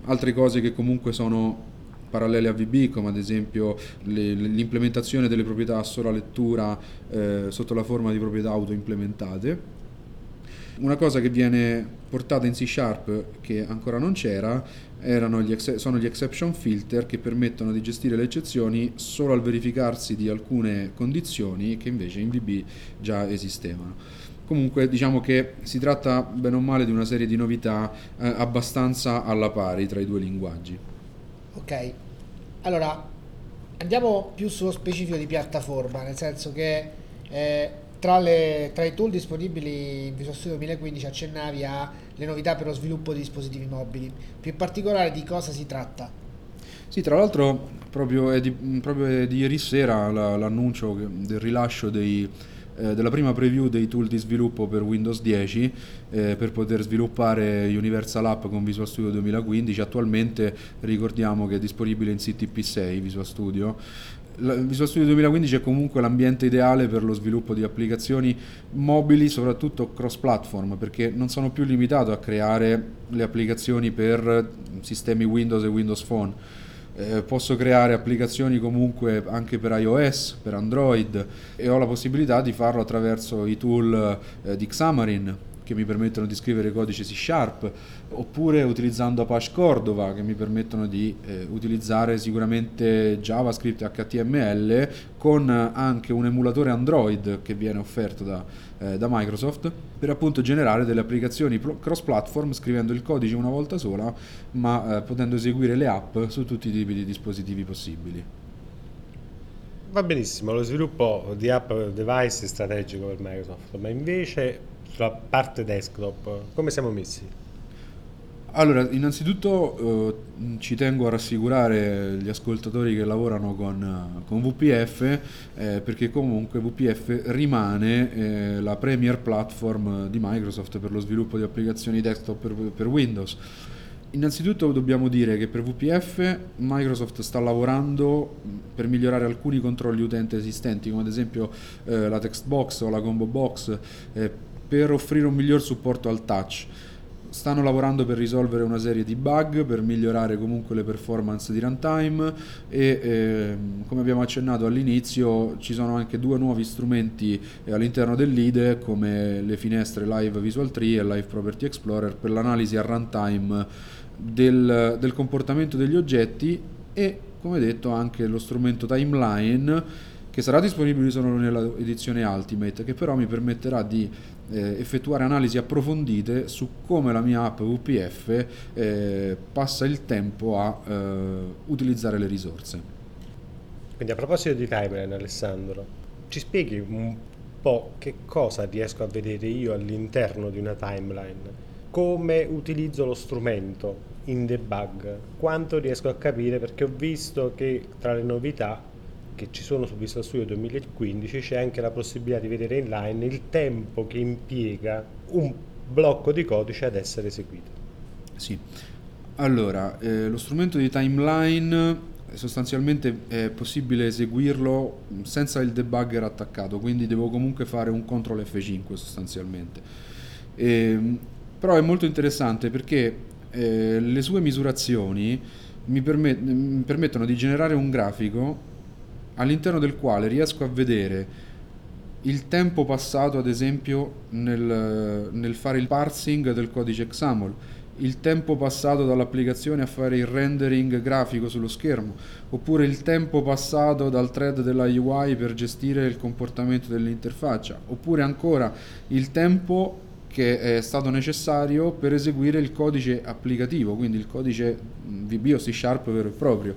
Altre 0.06 0.34
cose 0.34 0.62
che 0.62 0.74
comunque 0.74 1.14
sono 1.14 1.72
parallele 2.10 2.48
a 2.48 2.54
VB, 2.54 2.90
come 2.90 3.10
ad 3.10 3.18
esempio 3.18 3.78
le, 4.06 4.34
l'implementazione 4.34 5.28
delle 5.28 5.44
proprietà 5.44 5.78
a 5.78 5.84
sola 5.84 6.10
lettura 6.10 6.76
eh, 7.12 7.46
sotto 7.50 7.76
la 7.76 7.84
forma 7.84 8.12
di 8.12 8.18
proprietà 8.18 8.50
auto-implementate. 8.50 9.62
Una 10.80 10.96
cosa 10.96 11.20
che 11.22 11.30
viene 11.30 12.02
portata 12.14 12.46
in 12.46 12.54
C 12.54 12.68
Sharp 12.68 13.42
che 13.42 13.66
ancora 13.68 13.98
non 13.98 14.14
c'era 14.14 14.64
gli 15.02 15.52
ex- 15.52 15.76
sono 15.76 15.98
gli 15.98 16.06
exception 16.06 16.54
filter 16.54 17.08
che 17.08 17.18
permettono 17.18 17.72
di 17.72 17.82
gestire 17.82 18.16
le 18.16 18.22
eccezioni 18.22 18.92
solo 18.98 19.34
al 19.34 19.42
verificarsi 19.42 20.16
di 20.16 20.30
alcune 20.30 20.92
condizioni 20.94 21.76
che 21.76 21.90
invece 21.90 22.20
in 22.20 22.30
VB 22.30 22.64
già 23.02 23.28
esistevano. 23.28 23.96
Comunque 24.46 24.88
diciamo 24.88 25.22
che 25.22 25.56
si 25.64 25.80
tratta 25.80 26.22
bene 26.22 26.56
o 26.56 26.60
male 26.60 26.86
di 26.86 26.92
una 26.92 27.04
serie 27.04 27.26
di 27.26 27.36
novità 27.36 27.92
eh, 28.20 28.28
abbastanza 28.28 29.24
alla 29.24 29.50
pari 29.50 29.88
tra 29.88 30.00
i 30.00 30.06
due 30.06 30.20
linguaggi. 30.20 30.78
Ok, 31.56 31.94
allora 32.62 33.10
andiamo 33.78 34.34
più 34.36 34.50
sullo 34.50 34.72
specifico 34.72 35.18
di 35.18 35.26
piattaforma, 35.26 36.04
nel 36.04 36.16
senso 36.16 36.52
che 36.52 36.90
eh, 37.28 37.72
tra, 38.04 38.20
le, 38.20 38.72
tra, 38.74 38.84
i 38.84 38.94
tool 38.94 39.12
disponibili 39.12 40.08
in 40.08 40.16
Visual 40.18 40.36
Studio 40.36 40.58
2015 40.58 41.06
accennavi 41.06 41.64
alle 41.64 42.26
novità 42.26 42.54
per 42.54 42.68
lo 42.68 42.74
sviluppo 42.74 43.14
di 43.14 43.20
dispositivi 43.20 43.66
mobili. 43.66 44.12
Più 44.42 44.52
in 44.52 44.58
particolare 44.58 45.10
di 45.12 45.24
cosa 45.24 45.54
si 45.54 45.66
tratta? 45.66 46.12
Sì, 46.90 47.02
tra 47.02 47.16
l'altro 47.16 47.70
proprio 47.90 48.32
è 48.32 48.42
di, 48.42 48.52
proprio 48.52 49.06
è 49.06 49.26
di 49.26 49.38
ieri 49.38 49.58
sera 49.58 50.12
la, 50.12 50.36
l'annuncio 50.36 51.00
del 51.10 51.40
rilascio 51.40 51.90
dei, 51.90 52.30
eh, 52.76 52.94
della 52.94 53.10
prima 53.10 53.32
preview 53.32 53.70
dei 53.70 53.88
tool 53.88 54.08
di 54.08 54.18
sviluppo 54.18 54.68
per 54.68 54.82
Windows 54.82 55.22
10 55.22 55.74
eh, 56.10 56.36
per 56.36 56.52
poter 56.52 56.82
sviluppare 56.82 57.74
Universal 57.74 58.26
App 58.26 58.48
con 58.48 58.66
Visual 58.66 58.86
Studio 58.86 59.12
2015. 59.12 59.80
Attualmente 59.80 60.54
ricordiamo 60.82 61.48
che 61.48 61.56
è 61.56 61.60
disponibile 61.60 62.12
in 62.12 62.18
CTP6 62.18 63.00
Visual 63.00 63.26
Studio 63.26 63.78
Visual 64.36 64.88
Studio 64.88 65.06
2015 65.06 65.58
è 65.58 65.62
comunque 65.62 66.02
l'ambiente 66.02 66.48
ideale 66.48 66.88
per 66.88 67.04
lo 67.04 67.14
sviluppo 67.14 67.54
di 67.54 67.62
applicazioni 67.62 68.36
mobili, 68.72 69.30
soprattutto 69.30 69.94
cross-platform, 69.94 70.76
perché 70.78 71.12
non 71.14 71.30
sono 71.30 71.52
più 71.52 71.64
limitato 71.64 72.12
a 72.12 72.18
creare 72.18 72.84
le 73.10 73.22
applicazioni 73.22 73.92
per 73.92 74.50
sistemi 74.82 75.24
Windows 75.24 75.64
e 75.64 75.68
Windows 75.68 76.02
Phone. 76.02 76.34
Eh, 76.96 77.22
posso 77.22 77.56
creare 77.56 77.94
applicazioni 77.94 78.58
comunque 78.58 79.24
anche 79.28 79.60
per 79.60 79.72
iOS, 79.80 80.38
per 80.42 80.56
Android 80.56 81.26
e 81.56 81.70
ho 81.70 81.78
la 81.78 81.88
possibilità 81.88 82.42
di 82.42 82.54
farlo 82.54 82.82
attraverso 82.82 83.46
i 83.46 83.58
tool 83.58 84.20
eh, 84.44 84.56
di 84.56 84.68
Xamarin 84.68 85.38
che 85.64 85.74
mi 85.74 85.86
permettono 85.86 86.26
di 86.26 86.36
scrivere 86.36 86.72
codice 86.72 87.04
C 87.04 87.16
Sharp, 87.16 87.72
oppure 88.10 88.64
utilizzando 88.64 89.24
Apache 89.24 89.52
Cordova 89.54 90.14
che 90.14 90.22
mi 90.22 90.34
permettono 90.34 90.86
di 90.88 91.16
eh, 91.26 91.48
utilizzare 91.50 92.18
sicuramente 92.18 93.20
JavaScript 93.22 93.82
e 93.82 93.92
HTML 93.92 94.90
con 95.18 95.50
anche 95.50 96.14
un 96.14 96.26
emulatore 96.26 96.70
Android 96.70 97.42
che 97.42 97.54
viene 97.54 97.80
offerto 97.80 98.24
da, 98.24 98.44
eh, 98.80 98.98
da 98.98 99.08
Microsoft 99.10 99.72
per 99.98 100.10
appunto 100.10 100.42
generare 100.42 100.86
delle 100.86 101.00
applicazioni 101.00 101.60
cross-platform 101.60 102.52
scrivendo 102.52 102.94
il 102.94 103.02
codice 103.02 103.36
una 103.36 103.50
volta 103.50 103.78
sola 103.78 104.14
ma 104.52 104.98
eh, 104.98 105.02
potendo 105.02 105.36
eseguire 105.36 105.76
le 105.76 105.88
app 105.88 106.18
su 106.28 106.46
tutti 106.46 106.68
i 106.68 106.72
tipi 106.72 106.94
di 106.94 107.06
dispositivi 107.06 107.64
possibili. 107.64 108.24
Va 109.94 110.02
benissimo, 110.02 110.54
lo 110.54 110.64
sviluppo 110.64 111.36
di 111.38 111.52
app 111.52 111.72
device 111.72 112.46
è 112.46 112.48
strategico 112.48 113.06
per 113.06 113.18
Microsoft, 113.20 113.78
ma 113.78 113.90
invece 113.90 114.60
sulla 114.94 115.10
parte 115.10 115.64
desktop, 115.64 116.54
come 116.54 116.70
siamo 116.70 116.92
messi? 116.92 117.42
Allora, 118.56 118.88
innanzitutto 118.92 120.14
eh, 120.38 120.58
ci 120.60 120.76
tengo 120.76 121.08
a 121.08 121.10
rassicurare 121.10 122.20
gli 122.22 122.30
ascoltatori 122.30 122.96
che 122.96 123.04
lavorano 123.04 123.56
con, 123.56 124.24
con 124.28 124.42
VPF 124.44 125.20
eh, 125.56 125.82
perché 125.84 126.12
comunque 126.12 126.60
VPF 126.60 127.32
rimane 127.32 128.14
eh, 128.14 128.62
la 128.62 128.76
premier 128.76 129.18
platform 129.18 130.08
di 130.08 130.20
Microsoft 130.22 130.78
per 130.78 130.92
lo 130.92 131.00
sviluppo 131.00 131.38
di 131.38 131.44
applicazioni 131.44 132.00
desktop 132.00 132.40
per, 132.40 132.54
per 132.54 132.86
Windows. 132.86 133.38
Innanzitutto 134.12 134.72
dobbiamo 134.72 135.08
dire 135.08 135.36
che 135.38 135.48
per 135.48 135.64
VPF 135.64 136.38
Microsoft 136.58 137.22
sta 137.22 137.40
lavorando 137.40 138.36
per 138.76 138.88
migliorare 138.88 139.26
alcuni 139.26 139.60
controlli 139.60 140.04
utente 140.04 140.38
esistenti, 140.38 140.92
come 140.92 141.02
ad 141.02 141.08
esempio 141.08 141.50
eh, 141.86 142.08
la 142.08 142.20
text 142.20 142.46
box 142.46 142.82
o 142.82 142.92
la 142.92 143.02
combo 143.02 143.26
box, 143.26 143.76
eh, 144.14 144.52
per 144.74 144.90
offrire 144.90 145.28
un 145.28 145.36
miglior 145.36 145.62
supporto 145.62 146.10
al 146.10 146.26
touch. 146.26 146.66
Stanno 147.30 147.62
lavorando 147.62 148.06
per 148.06 148.18
risolvere 148.18 148.64
una 148.64 148.80
serie 148.80 149.04
di 149.04 149.16
bug, 149.16 149.66
per 149.66 149.84
migliorare 149.84 150.36
comunque 150.36 150.74
le 150.74 150.84
performance 150.84 151.54
di 151.54 151.60
runtime 151.60 152.34
e 152.70 153.00
eh, 153.04 153.58
come 153.88 154.02
abbiamo 154.02 154.22
accennato 154.22 154.66
all'inizio 154.66 155.58
ci 155.60 155.74
sono 155.74 155.96
anche 155.96 156.20
due 156.20 156.40
nuovi 156.40 156.64
strumenti 156.64 157.40
eh, 157.64 157.72
all'interno 157.72 158.16
dell'IDE 158.16 158.80
come 158.80 159.42
le 159.42 159.58
finestre 159.58 160.08
Live 160.08 160.40
Visual 160.40 160.72
Tree 160.72 160.98
e 161.00 161.04
Live 161.04 161.28
Property 161.28 161.66
Explorer 161.66 162.16
per 162.16 162.32
l'analisi 162.32 162.76
a 162.76 162.82
runtime 162.82 163.68
del, 164.18 164.98
del 165.00 165.14
comportamento 165.14 165.78
degli 165.78 165.96
oggetti 165.96 166.60
e 166.94 167.20
come 167.40 167.60
detto 167.60 167.92
anche 167.92 168.26
lo 168.26 168.40
strumento 168.40 168.88
Timeline 168.88 170.12
che 170.34 170.42
sarà 170.42 170.60
disponibile 170.60 171.12
solo 171.12 171.28
nella 171.38 171.62
edizione 171.78 172.24
Ultimate, 172.24 172.84
che 172.84 172.96
però 172.96 173.16
mi 173.16 173.28
permetterà 173.28 173.84
di 173.84 174.10
eh, 174.52 174.80
effettuare 174.80 175.24
analisi 175.24 175.58
approfondite 175.58 176.48
su 176.48 176.70
come 176.86 177.14
la 177.14 177.22
mia 177.22 177.44
app 177.44 177.62
VPF 177.62 178.46
eh, 178.74 179.38
passa 179.52 179.86
il 179.86 180.06
tempo 180.06 180.60
a 180.60 180.80
eh, 180.86 181.38
utilizzare 181.68 182.18
le 182.18 182.28
risorse. 182.28 182.82
Quindi 183.96 184.14
a 184.14 184.16
proposito 184.16 184.56
di 184.56 184.68
timeline 184.68 185.14
Alessandro, 185.14 185.86
ci 186.28 186.40
spieghi 186.40 186.80
un 186.80 187.16
po' 187.62 187.92
che 187.98 188.16
cosa 188.26 188.66
riesco 188.66 189.04
a 189.04 189.08
vedere 189.08 189.48
io 189.48 189.74
all'interno 189.74 190.50
di 190.50 190.60
una 190.60 190.74
timeline? 190.74 191.72
Come 191.90 192.44
utilizzo 192.44 193.06
lo 193.06 193.14
strumento 193.14 194.12
in 194.26 194.46
debug? 194.46 195.18
Quanto 195.38 195.80
riesco 195.80 196.10
a 196.10 196.16
capire? 196.16 196.60
Perché 196.60 196.84
ho 196.84 196.92
visto 196.94 197.54
che 197.56 197.86
tra 198.00 198.14
le 198.14 198.24
novità 198.24 198.82
che 199.36 199.48
ci 199.52 199.64
sono 199.64 199.86
su 199.86 199.96
Visual 199.96 200.24
Studio 200.24 200.46
2015 200.46 201.40
c'è 201.40 201.58
anche 201.60 201.82
la 201.82 201.92
possibilità 201.92 202.40
di 202.40 202.48
vedere 202.48 202.78
inline 202.78 203.26
il 203.26 203.42
tempo 203.50 204.08
che 204.08 204.18
impiega 204.18 205.06
un 205.30 205.54
blocco 205.92 206.32
di 206.32 206.46
codice 206.46 206.86
ad 206.86 206.96
essere 206.96 207.28
eseguito. 207.28 207.72
Sì, 208.36 208.58
allora 209.36 210.00
eh, 210.00 210.28
lo 210.28 210.38
strumento 210.38 210.78
di 210.78 210.90
timeline 210.90 212.12
sostanzialmente 212.34 213.20
è 213.28 213.50
possibile 213.50 214.08
eseguirlo 214.08 215.02
senza 215.24 215.62
il 215.62 215.72
debugger 215.72 216.24
attaccato, 216.24 216.80
quindi 216.80 217.08
devo 217.08 217.30
comunque 217.30 217.66
fare 217.66 217.90
un 217.90 218.06
CTRL 218.06 218.42
F5 218.42 218.94
sostanzialmente. 218.94 219.82
E, 220.56 220.68
ehm, 220.68 221.20
però 221.60 221.76
è 221.76 221.82
molto 221.82 222.06
interessante 222.06 222.70
perché 222.70 223.16
eh, 223.52 224.00
le 224.00 224.22
sue 224.22 224.42
misurazioni 224.42 225.40
mi, 225.86 226.02
permet- 226.02 226.40
mi 226.42 226.84
permettono 226.84 227.26
di 227.26 227.36
generare 227.36 227.74
un 227.74 227.90
grafico 227.90 228.72
all'interno 229.36 229.80
del 229.80 229.96
quale 229.96 230.28
riesco 230.28 230.64
a 230.64 230.68
vedere 230.68 231.52
il 232.24 232.48
tempo 232.48 232.86
passato 232.86 233.38
ad 233.38 233.48
esempio 233.48 234.12
nel, 234.30 235.30
nel, 235.32 235.56
fare 235.56 235.78
il 235.78 235.88
parsing 235.88 236.54
del 236.54 236.72
codice 236.72 237.08
XAML, 237.08 237.54
il 237.98 238.20
tempo 238.22 238.56
passato 238.56 239.06
dall'applicazione 239.06 239.84
a 239.84 239.86
fare 239.86 240.18
il 240.18 240.26
rendering 240.26 241.02
grafico 241.02 241.50
sullo 241.50 241.68
schermo, 241.68 242.16
oppure 242.50 242.86
il 242.86 243.02
tempo 243.02 243.42
passato 243.44 244.10
dal 244.10 244.32
thread 244.32 244.62
della 244.62 244.86
UI 244.86 245.36
per 245.36 245.54
gestire 245.54 246.06
il 246.06 246.18
comportamento 246.18 246.88
dell'interfaccia, 246.88 247.80
oppure 247.88 248.22
ancora 248.22 248.74
il 249.08 249.32
tempo 249.32 250.00
che 250.28 250.78
è 250.78 250.82
stato 250.82 251.10
necessario 251.12 251.92
per 251.92 252.14
eseguire 252.14 252.60
il 252.60 252.72
codice 252.72 253.22
applicativo, 253.24 253.96
quindi 253.96 254.18
il 254.18 254.28
codice 254.28 254.76
VB 255.06 255.54
o 255.54 255.58
C 255.58 255.72
Sharp 255.72 256.10
vero 256.10 256.30
e 256.30 256.32
proprio 256.32 256.76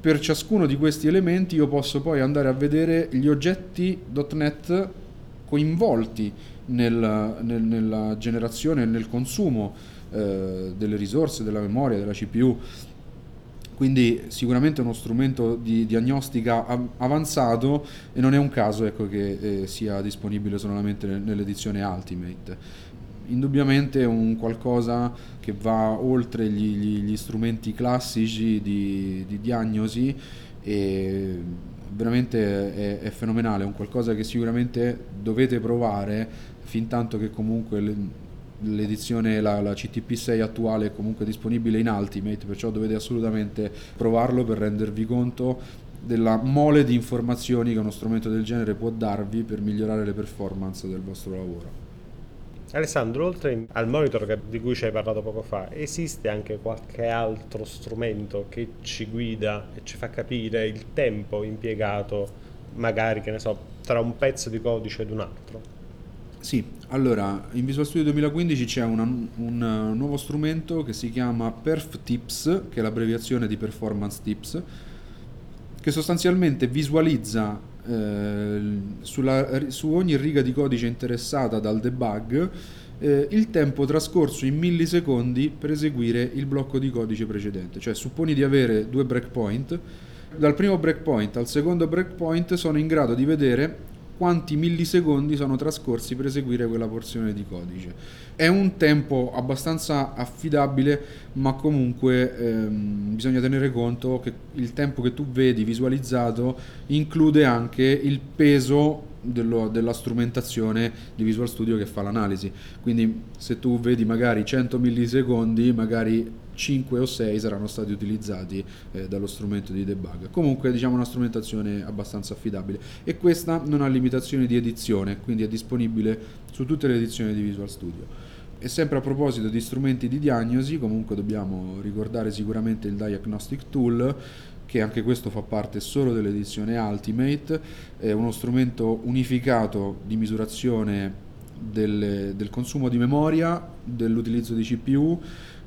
per 0.00 0.20
ciascuno 0.20 0.66
di 0.66 0.76
questi 0.76 1.08
elementi 1.08 1.56
io 1.56 1.66
posso 1.66 2.00
poi 2.00 2.20
andare 2.20 2.48
a 2.48 2.52
vedere 2.52 3.08
gli 3.10 3.26
oggetti.NET 3.26 4.88
coinvolti 5.46 6.32
nel, 6.66 7.36
nel, 7.42 7.62
nella 7.62 8.16
generazione 8.18 8.82
e 8.82 8.86
nel 8.86 9.08
consumo 9.08 9.74
eh, 10.10 10.72
delle 10.76 10.96
risorse, 10.96 11.42
della 11.42 11.60
memoria, 11.60 11.98
della 11.98 12.12
CPU. 12.12 12.58
Quindi 13.74 14.24
sicuramente 14.26 14.80
uno 14.80 14.92
strumento 14.92 15.54
di 15.54 15.86
diagnostica 15.86 16.66
avanzato 16.96 17.86
e 18.12 18.20
non 18.20 18.34
è 18.34 18.36
un 18.36 18.48
caso 18.48 18.84
ecco, 18.84 19.08
che 19.08 19.62
eh, 19.62 19.66
sia 19.68 20.00
disponibile 20.00 20.58
solamente 20.58 21.06
nell'edizione 21.06 21.84
Ultimate 21.84 22.86
indubbiamente 23.28 24.04
un 24.04 24.36
qualcosa 24.36 25.12
che 25.40 25.52
va 25.52 25.90
oltre 25.90 26.48
gli, 26.48 26.76
gli, 26.76 27.02
gli 27.02 27.16
strumenti 27.16 27.72
classici 27.72 28.60
di, 28.60 29.24
di, 29.26 29.40
diagnosi 29.40 30.14
e 30.62 31.38
veramente 31.90 32.74
è, 32.74 32.98
è, 33.00 33.10
fenomenale, 33.10 33.64
è 33.64 33.66
un 33.66 33.74
qualcosa 33.74 34.14
che 34.14 34.24
sicuramente 34.24 35.06
dovete 35.20 35.60
provare 35.60 36.28
fin 36.60 36.86
tanto 36.86 37.18
che 37.18 37.30
comunque 37.30 37.80
l'edizione, 38.60 39.40
la, 39.40 39.60
la 39.60 39.72
CTP6 39.72 40.40
attuale 40.42 40.86
è 40.86 40.92
comunque 40.92 41.24
disponibile 41.24 41.78
in 41.78 41.88
Ultimate, 41.88 42.44
perciò 42.44 42.70
dovete 42.70 42.94
assolutamente 42.94 43.70
provarlo 43.96 44.44
per 44.44 44.58
rendervi 44.58 45.06
conto 45.06 45.86
della 46.04 46.36
mole 46.36 46.84
di 46.84 46.94
informazioni 46.94 47.72
che 47.72 47.78
uno 47.78 47.90
strumento 47.90 48.28
del 48.28 48.44
genere 48.44 48.74
può 48.74 48.90
darvi 48.90 49.42
per 49.42 49.60
migliorare 49.60 50.04
le 50.04 50.12
performance 50.12 50.86
del 50.88 51.00
vostro 51.00 51.32
lavoro. 51.32 51.87
Alessandro, 52.72 53.26
oltre 53.26 53.66
al 53.72 53.88
monitor 53.88 54.38
di 54.48 54.60
cui 54.60 54.74
ci 54.74 54.84
hai 54.84 54.92
parlato 54.92 55.22
poco 55.22 55.40
fa, 55.42 55.72
esiste 55.72 56.28
anche 56.28 56.58
qualche 56.58 57.06
altro 57.06 57.64
strumento 57.64 58.46
che 58.50 58.68
ci 58.82 59.06
guida 59.06 59.68
e 59.74 59.80
ci 59.84 59.96
fa 59.96 60.10
capire 60.10 60.66
il 60.66 60.92
tempo 60.92 61.44
impiegato, 61.44 62.28
magari, 62.74 63.22
che 63.22 63.30
ne 63.30 63.38
so, 63.38 63.58
tra 63.82 64.00
un 64.00 64.18
pezzo 64.18 64.50
di 64.50 64.60
codice 64.60 65.02
ed 65.02 65.10
un 65.10 65.20
altro? 65.20 65.76
Sì, 66.40 66.62
allora 66.88 67.48
in 67.52 67.64
Visual 67.64 67.86
Studio 67.86 68.12
2015 68.12 68.64
c'è 68.64 68.84
una, 68.84 69.02
un 69.02 69.92
nuovo 69.96 70.16
strumento 70.16 70.82
che 70.82 70.92
si 70.92 71.10
chiama 71.10 71.50
PerfTips, 71.50 72.62
che 72.68 72.80
è 72.80 72.82
l'abbreviazione 72.82 73.46
di 73.46 73.56
Performance 73.56 74.20
Tips, 74.22 74.62
che 75.80 75.90
sostanzialmente 75.90 76.66
visualizza 76.66 77.58
eh, 77.88 78.60
sulla, 79.00 79.70
su 79.70 79.88
ogni 79.92 80.16
riga 80.16 80.42
di 80.42 80.52
codice 80.52 80.86
interessata 80.86 81.58
dal 81.58 81.80
debug 81.80 82.50
eh, 82.98 83.28
il 83.30 83.50
tempo 83.50 83.84
trascorso 83.84 84.44
in 84.44 84.58
millisecondi 84.58 85.50
per 85.56 85.70
eseguire 85.70 86.22
il 86.34 86.46
blocco 86.46 86.78
di 86.78 86.90
codice 86.90 87.26
precedente. 87.26 87.80
Cioè 87.80 87.94
supponi 87.94 88.34
di 88.34 88.42
avere 88.42 88.88
due 88.88 89.04
breakpoint, 89.04 89.78
dal 90.36 90.54
primo 90.54 90.76
breakpoint 90.76 91.36
al 91.36 91.48
secondo 91.48 91.86
breakpoint 91.86 92.54
sono 92.54 92.78
in 92.78 92.86
grado 92.86 93.14
di 93.14 93.24
vedere 93.24 93.76
quanti 94.18 94.56
millisecondi 94.56 95.36
sono 95.36 95.56
trascorsi 95.56 96.16
per 96.16 96.26
eseguire 96.26 96.66
quella 96.66 96.88
porzione 96.88 97.32
di 97.32 97.44
codice. 97.48 97.94
È 98.34 98.48
un 98.48 98.76
tempo 98.76 99.32
abbastanza 99.34 100.12
affidabile, 100.14 101.00
ma 101.34 101.52
comunque 101.52 102.36
ehm, 102.36 103.14
bisogna 103.14 103.40
tenere 103.40 103.70
conto 103.70 104.20
che 104.20 104.32
il 104.54 104.72
tempo 104.72 105.02
che 105.02 105.14
tu 105.14 105.24
vedi 105.24 105.62
visualizzato 105.62 106.58
include 106.86 107.44
anche 107.44 107.84
il 107.84 108.18
peso 108.18 109.04
dello, 109.20 109.68
della 109.68 109.92
strumentazione 109.92 110.92
di 111.14 111.22
Visual 111.22 111.48
Studio 111.48 111.76
che 111.76 111.86
fa 111.86 112.02
l'analisi. 112.02 112.50
Quindi 112.80 113.22
se 113.38 113.60
tu 113.60 113.78
vedi 113.78 114.04
magari 114.04 114.44
100 114.44 114.78
millisecondi, 114.78 115.72
magari 115.72 116.46
5 116.58 116.98
o 116.98 117.06
6 117.06 117.38
saranno 117.38 117.68
stati 117.68 117.92
utilizzati 117.92 118.62
eh, 118.90 119.06
dallo 119.06 119.28
strumento 119.28 119.72
di 119.72 119.84
debug. 119.84 120.28
Comunque 120.30 120.72
diciamo 120.72 120.96
una 120.96 121.04
strumentazione 121.04 121.84
abbastanza 121.84 122.34
affidabile 122.34 122.80
e 123.04 123.16
questa 123.16 123.62
non 123.64 123.80
ha 123.80 123.86
limitazioni 123.86 124.46
di 124.46 124.56
edizione, 124.56 125.20
quindi 125.20 125.44
è 125.44 125.48
disponibile 125.48 126.20
su 126.52 126.66
tutte 126.66 126.88
le 126.88 126.96
edizioni 126.96 127.32
di 127.32 127.42
Visual 127.42 127.70
Studio. 127.70 128.26
E 128.58 128.66
sempre 128.66 128.98
a 128.98 129.00
proposito 129.00 129.48
di 129.48 129.60
strumenti 129.60 130.08
di 130.08 130.18
diagnosi, 130.18 130.80
comunque 130.80 131.14
dobbiamo 131.14 131.80
ricordare 131.80 132.32
sicuramente 132.32 132.88
il 132.88 132.94
Diagnostic 132.94 133.70
Tool 133.70 134.16
che 134.66 134.82
anche 134.82 135.02
questo 135.02 135.30
fa 135.30 135.40
parte 135.40 135.80
solo 135.80 136.12
dell'edizione 136.12 136.76
Ultimate, 136.76 137.58
è 137.98 138.12
uno 138.12 138.32
strumento 138.32 139.00
unificato 139.04 140.00
di 140.04 140.16
misurazione 140.16 141.26
del, 141.58 142.34
del 142.36 142.50
consumo 142.50 142.88
di 142.90 142.98
memoria, 142.98 143.66
dell'utilizzo 143.82 144.54
di 144.54 144.62
CPU, 144.64 145.20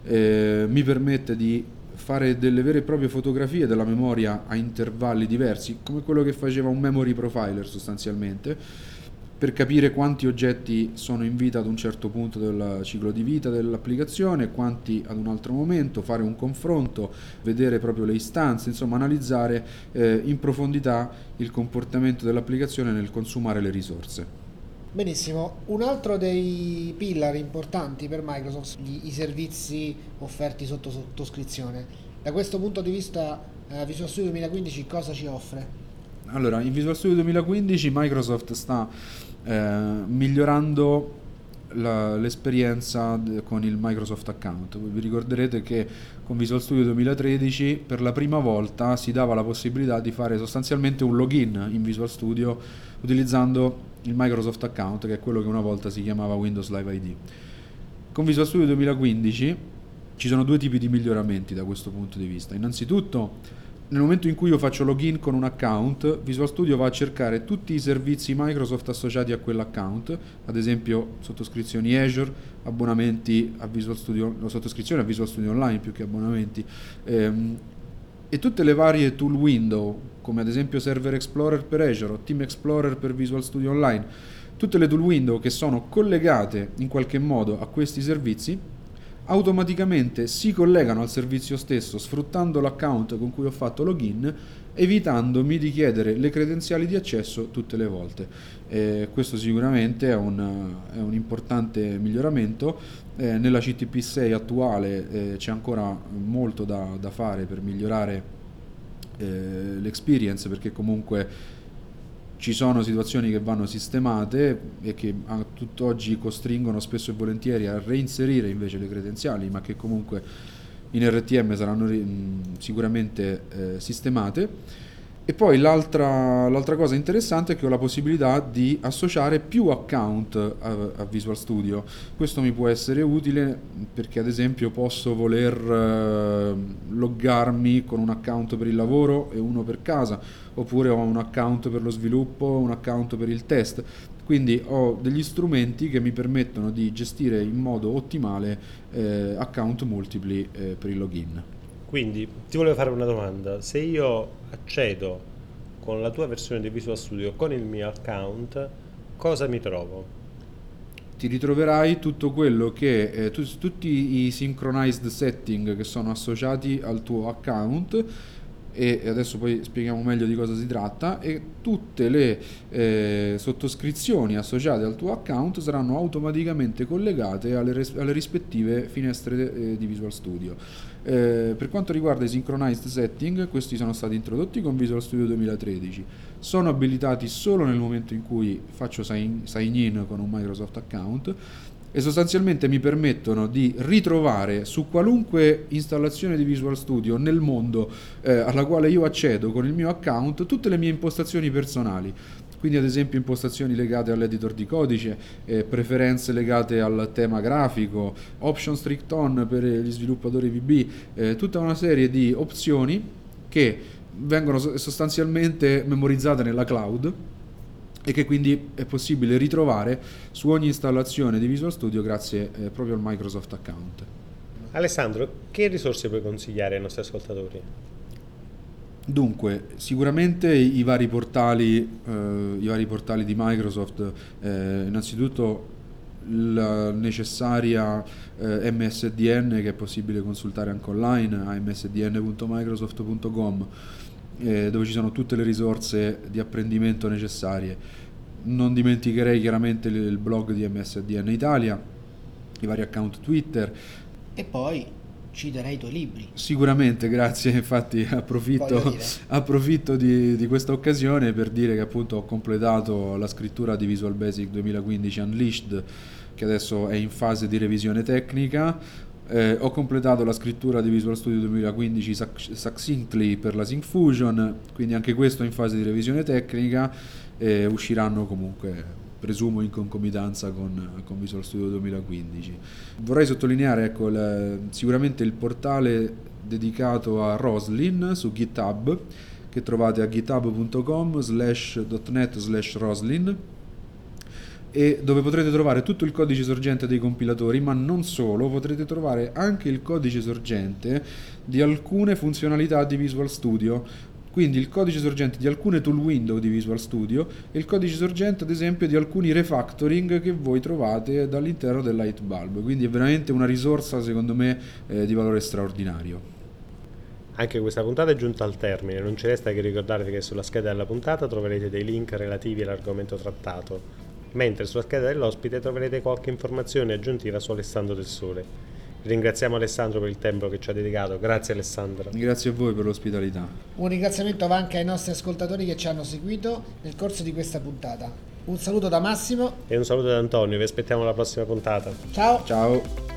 eh, 0.03 0.65
mi 0.69 0.83
permette 0.83 1.35
di 1.35 1.63
fare 1.93 2.37
delle 2.37 2.63
vere 2.63 2.79
e 2.79 2.81
proprie 2.81 3.09
fotografie 3.09 3.67
della 3.67 3.83
memoria 3.83 4.43
a 4.47 4.55
intervalli 4.55 5.27
diversi, 5.27 5.79
come 5.83 6.01
quello 6.01 6.23
che 6.23 6.33
faceva 6.33 6.69
un 6.69 6.79
memory 6.79 7.13
profiler 7.13 7.67
sostanzialmente 7.67 8.89
per 9.41 9.53
capire 9.53 9.91
quanti 9.91 10.27
oggetti 10.27 10.91
sono 10.93 11.25
in 11.25 11.35
vita 11.35 11.57
ad 11.57 11.65
un 11.65 11.75
certo 11.75 12.09
punto 12.09 12.37
del 12.37 12.81
ciclo 12.83 13.09
di 13.09 13.23
vita 13.23 13.49
dell'applicazione, 13.49 14.51
quanti 14.51 15.03
ad 15.07 15.17
un 15.17 15.25
altro 15.25 15.51
momento, 15.51 16.03
fare 16.03 16.21
un 16.21 16.35
confronto, 16.35 17.11
vedere 17.41 17.79
proprio 17.79 18.05
le 18.05 18.13
istanze, 18.13 18.69
insomma 18.69 18.97
analizzare 18.97 19.65
eh, 19.93 20.21
in 20.25 20.37
profondità 20.37 21.09
il 21.37 21.49
comportamento 21.49 22.23
dell'applicazione 22.23 22.91
nel 22.91 23.09
consumare 23.09 23.61
le 23.61 23.71
risorse. 23.71 24.40
Benissimo, 24.93 25.59
un 25.67 25.83
altro 25.83 26.17
dei 26.17 26.93
pillar 26.97 27.37
importanti 27.37 28.09
per 28.09 28.21
Microsoft 28.25 28.65
sono 28.65 28.85
i 29.03 29.11
servizi 29.11 29.95
offerti 30.19 30.65
sotto 30.65 30.91
sottoscrizione. 30.91 31.85
Da 32.21 32.33
questo 32.33 32.59
punto 32.59 32.81
di 32.81 32.91
vista 32.91 33.41
eh, 33.69 33.85
Visual 33.85 34.09
Studio 34.09 34.31
2015 34.31 34.87
cosa 34.87 35.13
ci 35.13 35.27
offre? 35.27 35.65
Allora, 36.25 36.59
in 36.59 36.73
Visual 36.73 36.93
Studio 36.97 37.15
2015 37.15 37.89
Microsoft 37.93 38.51
sta 38.51 38.89
eh, 39.45 39.53
migliorando 40.07 41.19
la, 41.75 42.17
l'esperienza 42.17 43.15
d- 43.15 43.43
con 43.43 43.63
il 43.63 43.77
Microsoft 43.79 44.27
Account. 44.27 44.77
Vi 44.77 44.99
ricorderete 44.99 45.61
che 45.61 45.87
con 46.25 46.35
Visual 46.35 46.61
Studio 46.61 46.83
2013 46.83 47.81
per 47.87 48.01
la 48.01 48.11
prima 48.11 48.39
volta 48.39 48.97
si 48.97 49.13
dava 49.13 49.35
la 49.35 49.43
possibilità 49.43 50.01
di 50.01 50.11
fare 50.11 50.37
sostanzialmente 50.37 51.05
un 51.05 51.15
login 51.15 51.69
in 51.71 51.81
Visual 51.81 52.09
Studio 52.09 52.59
utilizzando 52.99 53.90
il 54.03 54.13
Microsoft 54.15 54.63
Account, 54.63 55.07
che 55.07 55.13
è 55.13 55.19
quello 55.19 55.41
che 55.41 55.47
una 55.47 55.61
volta 55.61 55.89
si 55.89 56.01
chiamava 56.03 56.33
Windows 56.33 56.69
Live 56.69 56.93
ID. 56.93 57.15
Con 58.11 58.25
Visual 58.25 58.45
Studio 58.45 58.65
2015 58.67 59.57
ci 60.15 60.27
sono 60.27 60.43
due 60.43 60.57
tipi 60.57 60.77
di 60.77 60.89
miglioramenti 60.89 61.53
da 61.53 61.63
questo 61.63 61.89
punto 61.89 62.17
di 62.17 62.25
vista. 62.25 62.55
Innanzitutto 62.55 63.59
nel 63.91 63.99
momento 63.99 64.29
in 64.29 64.35
cui 64.35 64.49
io 64.49 64.57
faccio 64.57 64.85
login 64.85 65.19
con 65.19 65.33
un 65.33 65.43
account, 65.43 66.21
Visual 66.21 66.47
Studio 66.47 66.77
va 66.77 66.85
a 66.85 66.91
cercare 66.91 67.43
tutti 67.43 67.73
i 67.73 67.79
servizi 67.79 68.33
Microsoft 68.37 68.87
associati 68.87 69.33
a 69.33 69.37
quell'account, 69.37 70.17
ad 70.45 70.55
esempio 70.55 71.15
sottoscrizioni 71.19 71.97
Azure, 71.97 72.31
abbonamenti 72.63 73.53
a 73.57 73.67
Visual 73.67 73.97
Studio, 73.97 74.33
sottoscrizioni 74.45 75.01
a 75.01 75.03
Visual 75.03 75.27
Studio 75.27 75.51
Online 75.51 75.79
più 75.79 75.91
che 75.91 76.03
abbonamenti, 76.03 76.63
ehm, 77.03 77.57
e 78.29 78.39
tutte 78.39 78.63
le 78.63 78.73
varie 78.73 79.13
tool 79.15 79.33
window, 79.33 79.99
come 80.21 80.41
ad 80.41 80.47
esempio 80.47 80.79
Server 80.79 81.13
Explorer 81.13 81.65
per 81.65 81.81
Azure 81.81 82.13
o 82.13 82.19
Team 82.23 82.41
Explorer 82.41 82.97
per 82.97 83.13
Visual 83.13 83.43
Studio 83.43 83.71
Online, 83.71 84.05
tutte 84.57 84.77
le 84.77 84.87
tool 84.87 85.01
window 85.01 85.39
che 85.39 85.49
sono 85.49 85.87
collegate 85.89 86.71
in 86.77 86.87
qualche 86.87 87.19
modo 87.19 87.59
a 87.59 87.67
questi 87.67 88.01
servizi 88.01 88.59
automaticamente 89.25 90.27
si 90.27 90.51
collegano 90.51 91.01
al 91.01 91.09
servizio 91.09 91.55
stesso 91.55 91.97
sfruttando 91.97 92.59
l'account 92.59 93.17
con 93.17 93.31
cui 93.31 93.45
ho 93.45 93.51
fatto 93.51 93.83
login 93.83 94.33
evitandomi 94.73 95.57
di 95.57 95.71
chiedere 95.71 96.15
le 96.15 96.29
credenziali 96.29 96.87
di 96.87 96.95
accesso 96.95 97.49
tutte 97.49 97.77
le 97.77 97.87
volte. 97.87 98.27
Eh, 98.67 99.09
questo 99.13 99.37
sicuramente 99.37 100.09
è 100.09 100.15
un, 100.15 100.75
è 100.93 100.99
un 100.99 101.13
importante 101.13 101.97
miglioramento. 101.97 102.79
Eh, 103.17 103.37
nella 103.37 103.59
CTP 103.59 103.99
6 103.99 104.31
attuale 104.31 105.09
eh, 105.09 105.35
c'è 105.37 105.51
ancora 105.51 105.97
molto 106.09 106.63
da, 106.63 106.95
da 106.99 107.09
fare 107.09 107.43
per 107.45 107.61
migliorare 107.61 108.39
eh, 109.21 109.79
l'experience 109.79 110.49
perché 110.49 110.71
comunque 110.71 111.59
ci 112.37 112.53
sono 112.53 112.81
situazioni 112.81 113.29
che 113.29 113.39
vanno 113.39 113.67
sistemate 113.67 114.59
e 114.81 114.95
che 114.95 115.13
a 115.27 115.45
tutt'oggi 115.53 116.17
costringono 116.17 116.79
spesso 116.79 117.11
e 117.11 117.13
volentieri 117.13 117.67
a 117.67 117.79
reinserire 117.79 118.49
invece 118.49 118.79
le 118.79 118.89
credenziali, 118.89 119.47
ma 119.49 119.61
che 119.61 119.75
comunque 119.75 120.23
in 120.91 121.07
RTM 121.07 121.55
saranno 121.55 121.87
sicuramente 122.57 123.41
eh, 123.49 123.79
sistemate. 123.79 124.49
E 125.31 125.33
poi 125.33 125.57
l'altra, 125.59 126.49
l'altra, 126.49 126.75
cosa 126.75 126.93
interessante 126.93 127.53
è 127.53 127.55
che 127.55 127.65
ho 127.65 127.69
la 127.69 127.77
possibilità 127.77 128.41
di 128.41 128.77
associare 128.81 129.39
più 129.39 129.67
account 129.67 130.35
a, 130.35 130.75
a, 130.97 131.05
Visual 131.05 131.37
Studio. 131.37 131.85
Questo 132.17 132.41
mi 132.41 132.51
può 132.51 132.67
essere 132.67 133.01
utile 133.01 133.57
perché 133.93 134.19
ad 134.19 134.27
esempio 134.27 134.71
posso 134.71 135.15
voler 135.15 135.55
eh, 135.55 136.53
loggarmi 136.89 137.85
con 137.85 137.99
un 137.99 138.09
account 138.09 138.57
per 138.57 138.67
il 138.67 138.75
lavoro 138.75 139.31
e 139.31 139.39
uno 139.39 139.63
per 139.63 139.81
casa, 139.81 140.19
oppure 140.53 140.89
ho 140.89 140.97
un 140.97 141.15
account 141.15 141.69
per 141.69 141.81
lo 141.81 141.91
sviluppo, 141.91 142.47
un 142.57 142.71
account 142.71 143.15
per 143.15 143.29
il 143.29 143.45
test. 143.45 143.81
Quindi 144.25 144.61
ho 144.67 144.99
degli 145.01 145.23
strumenti 145.23 145.89
che 145.89 146.01
mi 146.01 146.11
permettono 146.11 146.71
di 146.71 146.91
gestire 146.91 147.41
in 147.41 147.55
modo 147.55 147.95
ottimale 147.95 148.59
eh, 148.91 149.35
account 149.37 149.83
multipli 149.83 150.49
eh, 150.51 150.75
per 150.77 150.89
il 150.89 150.97
login. 150.97 151.41
Quindi 151.87 152.27
ti 152.49 152.57
volevo 152.57 152.75
fare 152.75 152.89
una 152.89 153.05
domanda, 153.05 153.61
se 153.61 153.79
io 153.79 154.39
accedo 154.51 155.29
con 155.79 156.01
la 156.01 156.11
tua 156.11 156.27
versione 156.27 156.61
di 156.61 156.69
Visual 156.69 156.97
Studio 156.97 157.33
con 157.33 157.51
il 157.51 157.63
mio 157.63 157.87
account, 157.87 158.69
cosa 159.17 159.47
mi 159.47 159.59
trovo? 159.59 160.19
Ti 161.17 161.27
ritroverai 161.27 161.99
tutto 161.99 162.31
quello 162.31 162.71
che 162.71 163.11
eh, 163.11 163.31
tu, 163.31 163.43
tutti 163.57 164.25
i 164.25 164.31
synchronized 164.31 165.05
setting 165.07 165.75
che 165.75 165.83
sono 165.83 166.11
associati 166.11 166.79
al 166.83 167.03
tuo 167.03 167.29
account 167.29 168.03
e 168.73 169.01
adesso 169.07 169.37
poi 169.37 169.61
spieghiamo 169.63 170.01
meglio 170.01 170.25
di 170.25 170.35
cosa 170.35 170.55
si 170.55 170.65
tratta. 170.67 171.19
E 171.19 171.41
tutte 171.61 172.09
le 172.09 172.39
eh, 172.69 173.35
sottoscrizioni 173.37 174.37
associate 174.37 174.83
al 174.83 174.95
tuo 174.95 175.11
account 175.11 175.59
saranno 175.59 175.97
automaticamente 175.97 176.85
collegate 176.85 177.55
alle, 177.55 177.73
res- 177.73 177.93
alle 177.97 178.11
rispettive 178.11 178.87
finestre 178.87 179.53
eh, 179.53 179.77
di 179.77 179.85
Visual 179.85 180.11
Studio. 180.11 180.55
Eh, 181.03 181.55
per 181.57 181.69
quanto 181.69 181.93
riguarda 181.93 182.25
i 182.25 182.27
synchronized 182.27 182.85
setting, 182.85 183.47
questi 183.47 183.75
sono 183.75 183.91
stati 183.91 184.13
introdotti 184.13 184.61
con 184.61 184.77
Visual 184.77 185.01
Studio 185.01 185.25
2013, 185.25 186.05
sono 186.37 186.69
abilitati 186.69 187.27
solo 187.27 187.65
nel 187.65 187.77
momento 187.77 188.13
in 188.13 188.21
cui 188.21 188.61
faccio 188.69 189.01
sign, 189.01 189.45
sign 189.45 189.75
in 189.75 190.05
con 190.07 190.19
un 190.19 190.29
Microsoft 190.29 190.77
account 190.77 191.33
e 191.91 191.99
sostanzialmente 191.99 192.67
mi 192.67 192.79
permettono 192.79 193.47
di 193.47 193.73
ritrovare 193.77 194.65
su 194.65 194.87
qualunque 194.89 195.65
installazione 195.69 196.37
di 196.37 196.43
Visual 196.43 196.77
Studio 196.77 197.17
nel 197.17 197.39
mondo 197.39 197.89
eh, 198.21 198.37
alla 198.37 198.65
quale 198.65 198.89
io 198.89 199.03
accedo 199.03 199.51
con 199.51 199.65
il 199.65 199.73
mio 199.73 199.89
account 199.89 200.45
tutte 200.45 200.69
le 200.69 200.77
mie 200.77 200.89
impostazioni 200.89 201.51
personali. 201.51 202.13
Quindi 202.59 202.77
ad 202.77 202.83
esempio 202.83 203.17
impostazioni 203.17 203.73
legate 203.73 204.11
all'editor 204.11 204.53
di 204.53 204.67
codice, 204.67 205.17
eh, 205.45 205.63
preferenze 205.63 206.31
legate 206.31 206.79
al 206.79 207.09
tema 207.11 207.41
grafico, 207.41 208.13
option 208.39 208.77
strict 208.77 209.11
on 209.13 209.47
per 209.49 209.63
gli 209.63 209.91
sviluppatori 209.91 210.49
VB, 210.49 210.87
eh, 211.15 211.35
tutta 211.35 211.57
una 211.57 211.73
serie 211.73 212.07
di 212.07 212.31
opzioni 212.37 213.03
che 213.49 213.79
vengono 214.15 214.59
sostanzialmente 214.59 215.83
memorizzate 215.87 216.43
nella 216.43 216.63
cloud 216.63 217.11
e 218.03 218.11
che 218.11 218.25
quindi 218.25 218.69
è 218.73 218.85
possibile 218.85 219.37
ritrovare 219.37 219.99
su 220.31 220.49
ogni 220.49 220.67
installazione 220.67 221.39
di 221.39 221.47
Visual 221.47 221.71
Studio 221.71 222.01
grazie 222.01 222.49
eh, 222.53 222.69
proprio 222.69 222.95
al 222.95 223.01
Microsoft 223.01 223.53
account. 223.53 224.03
Alessandro, 224.71 225.31
che 225.51 225.67
risorse 225.67 226.09
puoi 226.09 226.21
consigliare 226.21 226.75
ai 226.75 226.81
nostri 226.81 227.01
ascoltatori? 227.01 227.61
Dunque, 229.03 229.69
sicuramente 229.75 230.53
i 230.53 230.83
vari 230.83 231.07
portali, 231.07 231.99
eh, 232.05 232.57
i 232.59 232.67
vari 232.67 232.85
portali 232.85 233.25
di 233.25 233.33
Microsoft, 233.35 234.13
eh, 234.41 234.83
innanzitutto 234.87 235.79
la 236.27 236.91
necessaria 236.91 238.03
eh, 238.37 238.71
MSDN 238.71 239.59
che 239.61 239.69
è 239.69 239.73
possibile 239.73 240.21
consultare 240.21 240.69
anche 240.69 240.87
online 240.89 241.43
a 241.45 241.59
msdn.microsoft.com 241.59 243.67
eh, 244.41 244.69
dove 244.71 244.85
ci 244.85 244.91
sono 244.91 245.11
tutte 245.11 245.35
le 245.35 245.43
risorse 245.43 246.19
di 246.29 246.39
apprendimento 246.39 247.07
necessarie. 247.07 247.77
Non 248.43 248.73
dimenticherei 248.73 249.39
chiaramente 249.39 249.87
il 249.87 250.17
blog 250.17 250.53
di 250.53 250.67
MSDN 250.67 251.29
Italia, 251.29 251.81
i 252.59 252.65
vari 252.65 252.81
account 252.81 253.19
Twitter. 253.19 253.71
E 254.33 254.43
poi 254.43 254.85
citerei 255.31 255.75
i 255.75 255.77
tuoi 255.77 255.91
libri. 255.91 256.29
Sicuramente, 256.33 257.07
grazie, 257.07 257.51
infatti 257.55 258.05
approfitto, 258.09 258.95
approfitto 259.27 259.95
di, 259.95 260.35
di, 260.35 260.47
questa 260.47 260.71
occasione 260.71 261.33
per 261.33 261.49
dire 261.49 261.75
che 261.75 261.81
appunto 261.81 262.17
ho 262.17 262.25
completato 262.25 263.15
la 263.17 263.27
scrittura 263.27 263.75
di 263.75 263.85
Visual 263.85 264.13
Basic 264.13 264.49
2015 264.49 265.19
Unleashed 265.19 265.83
che 266.33 266.45
adesso 266.45 266.87
è 266.87 266.95
in 266.95 267.09
fase 267.09 267.47
di 267.47 267.57
revisione 267.57 268.03
tecnica 268.03 268.77
eh, 269.31 269.57
ho 269.57 269.71
completato 269.71 270.25
la 270.25 270.33
scrittura 270.33 270.81
di 270.81 270.89
Visual 270.89 271.15
Studio 271.15 271.39
2015 271.39 272.15
Succinctly 272.51 273.37
per 273.37 273.55
la 273.55 273.63
Syncfusion, 273.63 274.55
quindi 274.73 274.93
anche 274.93 275.13
questo 275.13 275.43
in 275.43 275.53
fase 275.53 275.77
di 275.77 275.83
revisione 275.83 276.23
tecnica 276.23 276.91
e 277.37 277.65
usciranno 277.65 278.25
comunque 278.25 278.99
presumo 279.19 279.61
in 279.61 279.69
concomitanza 279.69 280.51
con, 280.51 281.01
con, 281.05 281.17
Visual 281.17 281.45
Studio 281.45 281.69
2015. 281.69 282.57
Vorrei 283.03 283.25
sottolineare 283.25 283.85
ecco, 283.85 284.09
la, 284.09 284.57
sicuramente 284.69 285.23
il 285.23 285.31
portale 285.31 286.13
dedicato 286.43 287.23
a 287.23 287.37
Roslin 287.37 288.11
su 288.15 288.33
GitHub 288.33 288.99
che 289.47 289.63
trovate 289.63 290.01
a 290.01 290.09
github.com 290.09 291.19
slash 291.21 291.81
.net 292.09 292.37
slash 292.37 292.75
Roslin 292.75 293.37
e 294.71 295.01
dove 295.03 295.21
potrete 295.21 295.51
trovare 295.51 295.83
tutto 295.83 296.05
il 296.05 296.11
codice 296.11 296.43
sorgente 296.43 296.87
dei 296.87 296.97
compilatori, 296.97 297.59
ma 297.59 297.73
non 297.73 298.03
solo, 298.03 298.49
potrete 298.49 298.85
trovare 298.85 299.31
anche 299.33 299.67
il 299.67 299.81
codice 299.81 300.21
sorgente 300.21 301.03
di 301.43 301.61
alcune 301.61 302.15
funzionalità 302.15 302.83
di 302.85 302.95
Visual 302.95 303.29
Studio. 303.29 304.09
Quindi 304.31 304.59
il 304.59 304.69
codice 304.69 304.99
sorgente 304.99 305.37
di 305.37 305.45
alcune 305.45 305.81
tool 305.81 305.97
window 305.97 306.39
di 306.39 306.47
Visual 306.47 306.79
Studio 306.79 307.27
e 307.51 307.59
il 307.59 307.65
codice 307.65 307.97
sorgente 307.97 308.45
ad 308.45 308.49
esempio 308.49 308.87
di 308.87 308.95
alcuni 308.95 309.33
refactoring 309.33 310.21
che 310.21 310.31
voi 310.31 310.61
trovate 310.61 311.27
dall'interno 311.27 311.81
del 311.81 311.97
Lightbulb. 311.97 312.63
Quindi 312.63 312.85
è 312.85 312.89
veramente 312.89 313.33
una 313.33 313.45
risorsa 313.45 314.01
secondo 314.01 314.33
me 314.33 314.57
eh, 314.87 315.05
di 315.05 315.13
valore 315.13 315.41
straordinario. 315.41 316.39
Anche 317.35 317.59
questa 317.59 317.81
puntata 317.81 318.11
è 318.11 318.15
giunta 318.15 318.45
al 318.45 318.55
termine, 318.55 319.01
non 319.01 319.17
ci 319.17 319.27
resta 319.27 319.51
che 319.51 319.59
ricordarvi 319.59 320.11
che 320.11 320.21
sulla 320.21 320.43
scheda 320.43 320.69
della 320.69 320.85
puntata 320.85 321.27
troverete 321.27 321.69
dei 321.69 321.83
link 321.83 322.13
relativi 322.13 322.61
all'argomento 322.61 323.17
trattato 323.17 324.00
mentre 324.33 324.65
sulla 324.65 324.83
scheda 324.83 325.07
dell'ospite 325.07 325.59
troverete 325.59 326.01
qualche 326.01 326.29
informazione 326.29 326.93
aggiuntiva 326.93 327.39
su 327.39 327.51
Alessandro 327.51 327.95
del 327.95 328.05
Sole. 328.05 328.69
Ringraziamo 329.03 329.55
Alessandro 329.55 329.99
per 329.99 330.09
il 330.09 330.19
tempo 330.19 330.47
che 330.47 330.59
ci 330.59 330.69
ha 330.69 330.73
dedicato. 330.73 331.19
Grazie 331.19 331.53
Alessandro. 331.53 332.11
Grazie 332.13 332.51
a 332.51 332.53
voi 332.53 332.73
per 332.73 332.85
l'ospitalità. 332.85 333.47
Un 333.75 333.87
ringraziamento 333.87 334.47
va 334.47 334.57
anche 334.57 334.77
ai 334.77 334.85
nostri 334.85 335.11
ascoltatori 335.11 335.65
che 335.65 335.75
ci 335.75 335.87
hanno 335.87 336.03
seguito 336.03 336.63
nel 336.81 336.95
corso 336.95 337.23
di 337.23 337.33
questa 337.33 337.59
puntata. 337.59 338.29
Un 338.43 338.57
saluto 338.57 338.89
da 338.89 338.99
Massimo 338.99 339.53
e 339.67 339.77
un 339.77 339.85
saluto 339.85 340.07
da 340.07 340.17
Antonio, 340.17 340.57
vi 340.57 340.63
aspettiamo 340.63 341.03
alla 341.03 341.13
prossima 341.13 341.45
puntata. 341.45 341.91
Ciao. 342.11 342.43
Ciao. 342.45 343.10